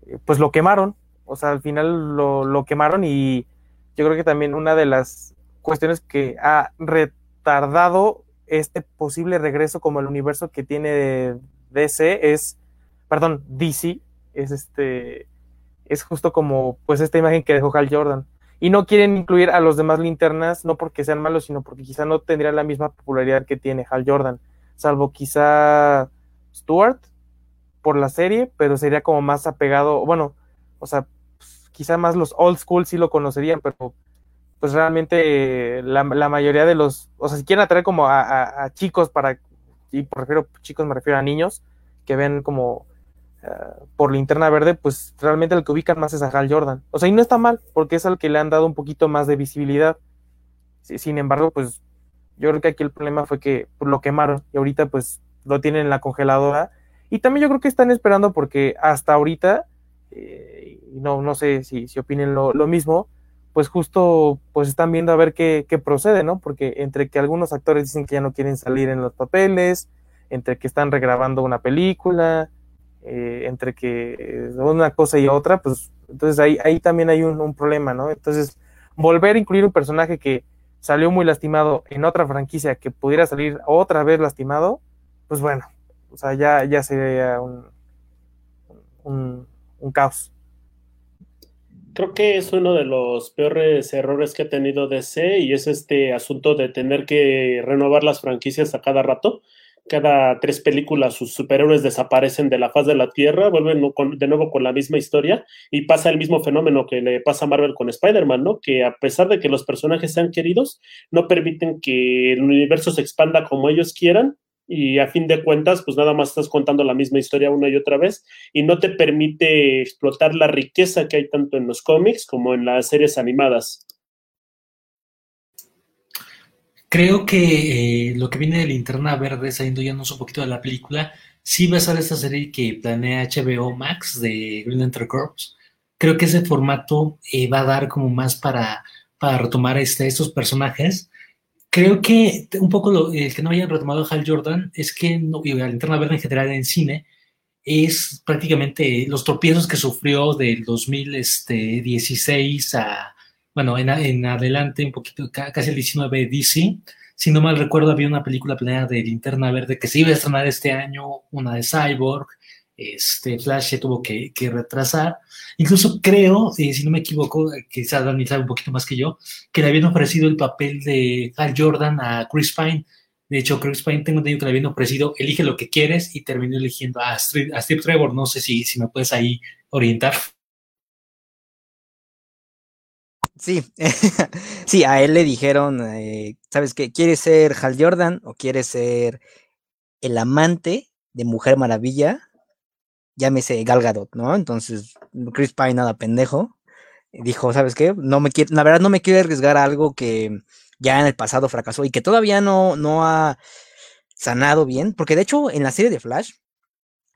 [0.07, 0.97] eh, pues lo quemaron,
[1.27, 3.47] o sea, al final lo, lo quemaron y
[3.97, 10.01] yo creo que también una de las cuestiones que ha retardado este posible regreso como
[10.01, 11.37] el universo que tiene
[11.71, 12.57] DC es
[13.09, 14.01] perdón, DC,
[14.35, 15.27] es este,
[15.87, 18.27] es justo como, pues esta imagen que dejó Hal Jordan.
[18.61, 22.05] Y no quieren incluir a los demás linternas, no porque sean malos, sino porque quizá
[22.05, 24.41] no tendrían la misma popularidad que tiene Hal Jordan,
[24.75, 26.11] salvo quizá
[26.55, 27.01] Stuart
[27.83, 30.35] por la serie, pero sería como más apegado, bueno,
[30.81, 31.07] o sea,
[31.73, 33.95] quizá más los old school sí lo conocerían, pero
[34.59, 39.09] pues realmente la, mayoría de los, o sea, si quieren atraer como a, a chicos
[39.09, 39.39] para,
[39.93, 41.63] y por refiero chicos me refiero a niños,
[42.05, 42.88] que ven como
[43.97, 46.83] por linterna verde, pues realmente el que ubican más es a Hal Jordan.
[46.91, 49.09] O sea, y no está mal, porque es al que le han dado un poquito
[49.09, 49.97] más de visibilidad.
[50.83, 51.81] Sin embargo, pues
[52.37, 55.61] yo creo que aquí el problema fue que pues, lo quemaron y ahorita pues lo
[55.61, 56.71] tienen en la congeladora.
[57.11, 59.67] Y también yo creo que están esperando porque hasta ahorita,
[60.11, 63.09] eh, no, no sé si, opinen lo, mismo,
[63.53, 66.39] pues justo pues están viendo a ver qué, qué procede, ¿no?
[66.39, 69.89] Porque entre que algunos actores dicen que ya no quieren salir en los papeles,
[70.29, 72.51] entre que están regrabando una película,
[73.09, 77.95] eh, entre que una cosa y otra, pues entonces ahí, ahí también hay un, problema,
[77.95, 78.11] ¿no?
[78.11, 78.59] Entonces,
[78.97, 80.45] volver a incluir un personaje que
[80.81, 84.81] salió muy lastimado en otra franquicia que pudiera salir otra vez lastimado,
[85.27, 85.67] pues bueno,
[86.11, 87.67] o sea, ya, ya sería un,
[89.05, 89.47] un,
[89.81, 90.33] un caos.
[91.95, 96.13] Creo que es uno de los peores errores que ha tenido DC y es este
[96.13, 99.43] asunto de tener que renovar las franquicias a cada rato
[99.89, 103.83] cada tres películas sus superhéroes desaparecen de la faz de la Tierra, vuelven
[104.17, 107.49] de nuevo con la misma historia y pasa el mismo fenómeno que le pasa a
[107.49, 108.61] Marvel con Spider-Man, ¿no?
[108.61, 110.81] Que a pesar de que los personajes sean queridos,
[111.11, 114.37] no permiten que el universo se expanda como ellos quieran
[114.69, 117.77] y a fin de cuentas, pues nada más estás contando la misma historia una y
[117.77, 122.27] otra vez y no te permite explotar la riqueza que hay tanto en los cómics
[122.27, 123.88] como en las series animadas.
[126.89, 130.63] Creo que eh, lo que viene de Linterna Verde, saliendo ya un poquito de la
[130.63, 131.13] película,
[131.43, 135.57] sí va a ser esta serie que planea HBO Max de Green Lantern Corps.
[135.99, 138.85] Creo que ese formato eh, va a dar como más para,
[139.19, 141.11] para retomar este, estos personajes.
[141.71, 145.43] Creo que un poco lo, el que no hayan retomado Hal Jordan es que no,
[145.45, 147.07] y la Linterna Verde en general en cine
[147.65, 153.15] es prácticamente los tropiezos que sufrió del 2016 este, a
[153.59, 156.79] bueno, en, adelante, un poquito, casi el 19 DC.
[157.17, 160.13] Si no mal recuerdo, había una película planeada de Linterna Verde que se iba a
[160.13, 161.03] estrenar este año,
[161.33, 162.29] una de Cyborg,
[162.77, 165.17] este Flash se tuvo que, retrasar.
[165.57, 169.19] Incluso creo, eh, si no me equivoco, quizás Dani sabe un poquito más que yo,
[169.51, 172.87] que le habían ofrecido el papel de Hal Jordan a Chris Pine.
[173.29, 176.23] De hecho, Chris Pine tengo entendido que le habían ofrecido, elige lo que quieres y
[176.23, 178.15] terminó eligiendo a, Steve, Trevor.
[178.15, 179.41] No sé si, si me puedes ahí
[179.71, 180.15] orientar.
[183.41, 183.63] Sí,
[184.67, 186.93] sí, a él le dijeron, eh, ¿sabes qué?
[186.93, 189.21] ¿Quieres ser Hal Jordan o quieres ser
[190.01, 192.21] el amante de Mujer Maravilla?
[193.17, 194.35] Llámese Gal Gadot, ¿no?
[194.35, 194.95] Entonces,
[195.35, 196.57] Chris Pine, nada pendejo,
[197.13, 197.95] dijo, ¿sabes qué?
[197.97, 200.31] No me quiero, la verdad no me quiero arriesgar a algo que
[200.79, 203.39] ya en el pasado fracasó y que todavía no, no ha
[204.15, 206.33] sanado bien, porque de hecho en la serie de Flash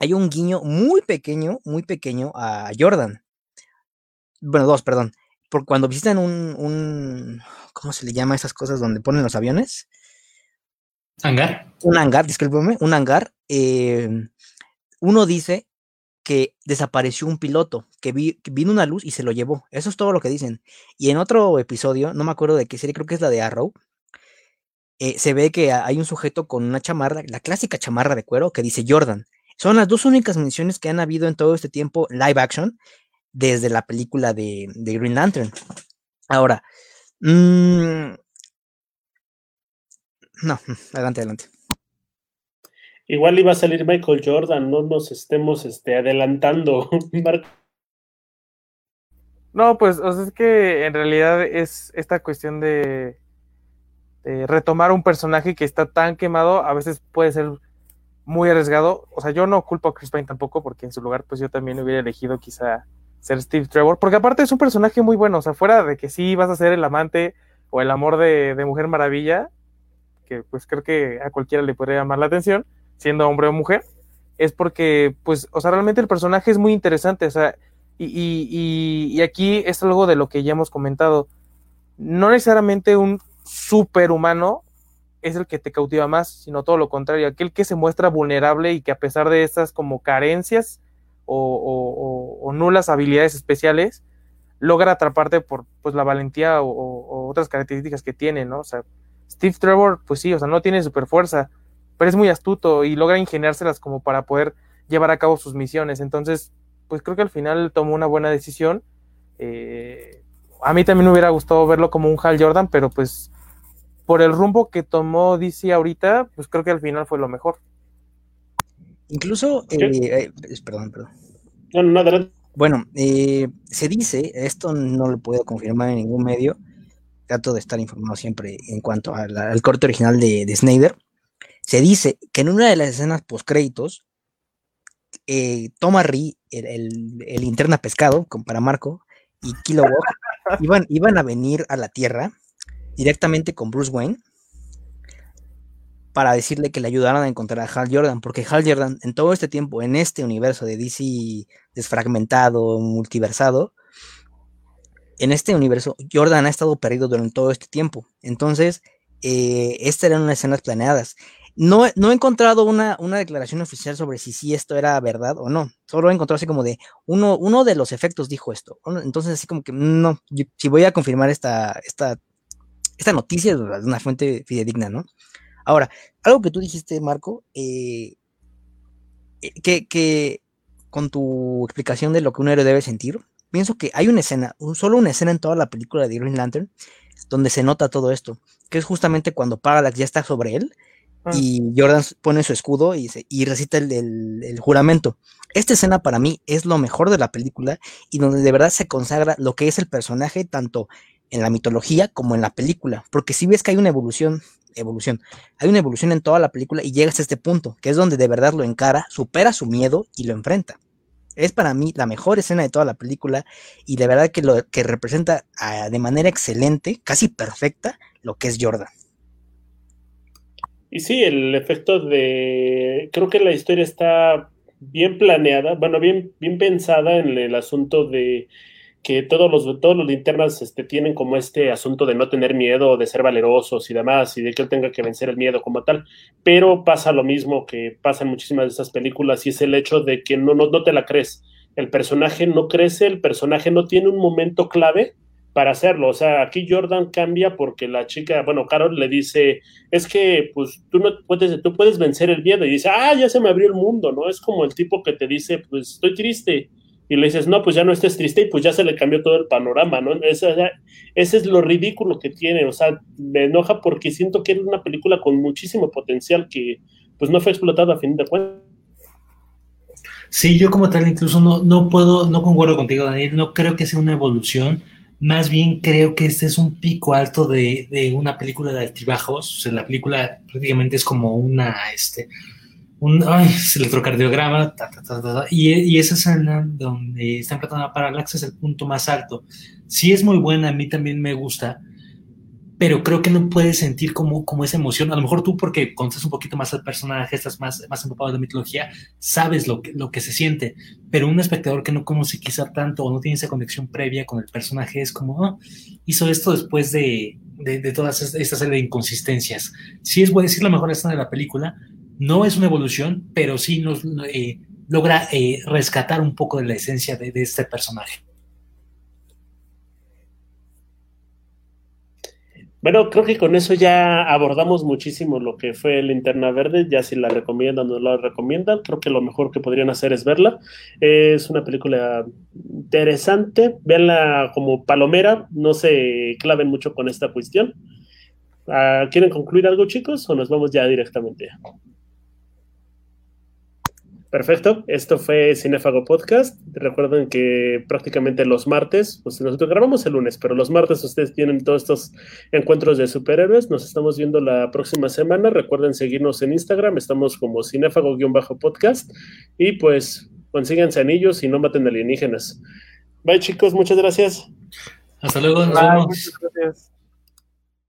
[0.01, 3.25] hay un guiño muy pequeño, muy pequeño a Jordan.
[4.41, 5.13] Bueno, dos, perdón
[5.53, 7.43] por cuando visitan un, un,
[7.75, 9.87] ¿cómo se le llama esas cosas donde ponen los aviones?
[11.23, 11.71] Hangar.
[11.83, 13.35] Un hangar, discúlpeme, un hangar.
[13.49, 14.09] Eh,
[15.01, 15.67] uno dice
[16.23, 18.13] que desapareció un piloto, que,
[18.51, 19.67] vino una luz y se lo llevó.
[19.71, 20.63] Eso es todo lo que dicen.
[20.97, 23.43] Y en otro episodio, no me acuerdo de qué serie, creo que es la de
[23.43, 23.75] Arrow,
[25.01, 28.53] eh, se ve que hay un sujeto con una chamarra, la clásica chamarra de cuero,
[28.53, 29.27] que dice Jordan.
[29.59, 32.79] Son las dos únicas menciones que han habido en todo este tiempo live action
[33.33, 35.51] desde la película de, Green Lantern.
[36.29, 36.63] Ahora,
[37.21, 38.15] mm,
[40.43, 40.59] no,
[40.93, 41.45] adelante, adelante.
[43.09, 46.89] Igual iba a salir Michael Jordan, no nos estemos este, adelantando,
[49.53, 53.19] No, pues es que en realidad es esta cuestión de,
[54.25, 57.51] de, retomar un personaje que está tan quemado, a veces puede ser
[58.25, 59.07] muy arriesgado.
[59.11, 61.51] O sea, yo no culpo a Chris Pine tampoco, porque en su lugar, pues yo
[61.51, 62.87] también hubiera elegido quizá
[63.23, 66.11] ser Steve Trevor, porque aparte es un personaje muy bueno, o sea, fuera de que
[66.11, 67.35] sí vas a ser el amante
[67.71, 69.49] o el amor de, Mujer Maravilla,
[70.27, 72.67] que pues creo que a cualquiera le podría llamar la atención,
[72.97, 73.85] siendo hombre o mujer,
[74.39, 77.55] es porque, pues, o sea, realmente el personaje es muy interesante, o sea,
[77.97, 81.29] y, y, y aquí es algo de lo que ya hemos comentado,
[81.97, 84.65] no necesariamente un superhumano
[85.21, 88.73] es el que te cautiva más, sino todo lo contrario, aquel que se muestra vulnerable
[88.73, 90.81] y que a pesar de estas como carencias,
[91.27, 94.03] o, nulas habilidades especiales,
[94.59, 98.61] logra atraparte por pues la valentía o, otras características que tiene, ¿no?
[98.61, 98.83] O sea,
[99.31, 101.51] Steve Trevor, pues sí, o sea, no tiene super fuerza,
[101.97, 104.55] pero es muy astuto y logra ingeniárselas como para poder
[104.89, 106.01] llevar a cabo sus misiones.
[106.01, 106.53] Entonces,
[106.89, 108.83] pues creo que al final tomó una buena decisión.
[109.39, 110.23] Eh,
[110.63, 113.33] a mí también me hubiera gustado verlo como un Hal Jordan, pero pues
[114.07, 117.59] por el rumbo que tomó DC ahorita, pues creo que al final fue lo mejor.
[119.13, 120.33] Incluso, eh, eh,
[120.65, 121.11] perdón, perdón.
[121.75, 126.57] No, no, Bueno, eh, se dice, esto no lo puedo confirmar en ningún medio,
[127.27, 130.97] trato de estar informado siempre en cuanto al, corte original de, Snyder,
[131.61, 134.07] se dice que en una de las escenas post-créditos,
[135.27, 136.65] eh, Toma Ri, el,
[137.27, 139.05] el, linterna pescado, con para Marco,
[139.43, 139.93] y Kilowog,
[140.61, 142.33] iban, iban a venir a la Tierra
[142.97, 144.17] directamente con Bruce Wayne
[146.13, 149.33] para decirle que le ayudaran a encontrar a Hal Jordan, porque Hal Jordan en todo
[149.33, 153.73] este tiempo, en este universo de DC desfragmentado, multiversado,
[155.19, 158.07] en este universo Jordan ha estado perdido durante todo este tiempo.
[158.23, 158.83] Entonces,
[159.23, 161.17] eh, estas eran unas escenas planeadas.
[161.55, 165.51] No, no he encontrado una, una, declaración oficial sobre si, si esto era verdad o
[165.51, 165.71] no.
[165.87, 168.79] Solo he encontrado así como de uno, uno de los efectos dijo esto.
[169.05, 170.19] Entonces, así como que no,
[170.57, 172.17] si voy a confirmar esta, esta,
[172.97, 175.05] esta noticia de una fuente fidedigna, ¿no?
[175.65, 175.91] Ahora,
[176.23, 178.15] algo que tú dijiste, Marco, eh,
[179.43, 180.43] eh, que,
[180.91, 184.57] con tu explicación de lo que un héroe debe sentir, pienso que hay una escena,
[184.75, 186.71] solo una escena en toda la película de Green Lantern,
[187.29, 188.39] donde se nota todo esto,
[188.71, 190.75] que es justamente cuando Parallax ya está sobre él
[191.25, 191.31] ah.
[191.35, 195.17] y Jordan pone su escudo y, y recita el, juramento.
[195.55, 197.79] Esta escena para mí es lo mejor de la película
[198.11, 200.89] y donde de verdad se consagra lo que es el personaje tanto
[201.31, 204.43] en la mitología como en la película, porque si ves que hay una evolución
[204.75, 205.21] evolución.
[205.59, 208.17] Hay una evolución en toda la película y llegas a este punto, que es donde
[208.17, 210.79] de verdad lo encara, supera su miedo y lo enfrenta.
[211.35, 213.45] Es para mí la mejor escena de toda la película
[213.87, 218.49] y de verdad que lo que representa ah, de manera excelente, casi perfecta, lo que
[218.49, 218.89] es Jordan.
[220.91, 223.09] Y sí, el efecto de.
[223.15, 228.49] Creo que la historia está bien planeada, bueno, bien, bien pensada en el asunto de
[229.03, 232.97] que todos los, todos los linternas este, tienen como este asunto de no tener miedo,
[232.97, 235.83] de ser valerosos y demás, y de que él tenga que vencer el miedo como
[235.83, 236.05] tal.
[236.43, 240.01] Pero pasa lo mismo que pasa en muchísimas de esas películas, y es el hecho
[240.01, 241.43] de que no, no, no te la crees.
[241.75, 245.15] El personaje no crece, el personaje no tiene un momento clave
[245.53, 246.09] para hacerlo.
[246.09, 250.85] O sea, aquí Jordan cambia porque la chica, bueno, Carol le dice, es que pues
[250.91, 253.67] tú no puedes, tú puedes vencer el miedo y dice, ah, ya se me abrió
[253.67, 254.29] el mundo, ¿no?
[254.29, 256.71] Es como el tipo que te dice, pues estoy triste.
[257.13, 259.23] Y le dices, no, pues ya no estés triste y pues ya se le cambió
[259.23, 260.15] todo el panorama, ¿no?
[260.23, 260.55] Ese,
[261.15, 265.21] es lo ridículo que tiene, o sea, me enoja porque siento que es una película
[265.21, 266.79] con muchísimo potencial que
[267.19, 268.63] pues no fue explotado a fin de cuentas.
[270.31, 273.85] Sí, yo como tal incluso no, no puedo, no concuerdo contigo, Daniel, no creo que
[273.85, 274.83] sea una evolución
[275.21, 279.59] más bien creo que este es un pico alto de, una película de altibajos.
[279.59, 282.29] O sea, la película prácticamente es como una, este,
[283.03, 284.77] un ay, electrocardiograma,
[285.51, 289.43] y, y, esa escena donde está empezando a parallax es el punto más alto.
[289.89, 291.81] Sí es muy buena, a mí también me gusta,
[292.79, 295.11] pero creo que no puedes sentir como, como esa emoción.
[295.11, 298.31] A lo mejor tú, porque conoces un poquito más al personaje, estás más, más empapado
[298.31, 298.89] de mitología,
[299.19, 300.77] sabes lo que, lo que se siente,
[301.11, 304.39] pero un espectador que no conoce quizá tanto o no tiene esa conexión previa con
[304.39, 305.59] el personaje es como, oh,
[306.07, 309.73] hizo esto después de, de, todas esta serie de inconsistencias.
[310.03, 311.75] Sí es, voy decir, la mejor escena de la película,
[312.23, 316.75] no es una evolución, pero sí nos eh, logra eh, rescatar un poco de la
[316.75, 318.21] esencia de, este personaje.
[322.81, 326.87] Bueno, creo que con eso ya abordamos muchísimo lo que fue Linterna Verde.
[326.89, 330.13] Ya si la recomiendan o no la recomiendan, creo que lo mejor que podrían hacer
[330.13, 330.61] es verla.
[331.01, 332.25] Es una película
[332.73, 333.79] interesante.
[333.83, 335.49] Véanla como palomera.
[335.51, 337.75] No se claven mucho con esta cuestión.
[338.69, 340.31] Ah, ¿Quieren concluir algo, chicos?
[340.31, 341.49] ¿O nos vamos ya directamente?
[344.33, 346.59] Perfecto, esto fue Cinefago Podcast.
[346.73, 351.63] Recuerden que prácticamente los martes, pues nosotros grabamos el lunes, pero los martes ustedes tienen
[351.63, 352.13] todos estos
[352.51, 353.69] encuentros de superhéroes.
[353.69, 355.51] Nos estamos viendo la próxima semana.
[355.51, 359.13] Recuerden seguirnos en Instagram, estamos como Cinefago-podcast
[359.59, 362.59] y pues consíganse anillos y no maten alienígenas.
[363.25, 364.49] Bye chicos, muchas gracias.
[365.21, 366.89] Hasta luego, nos vemos.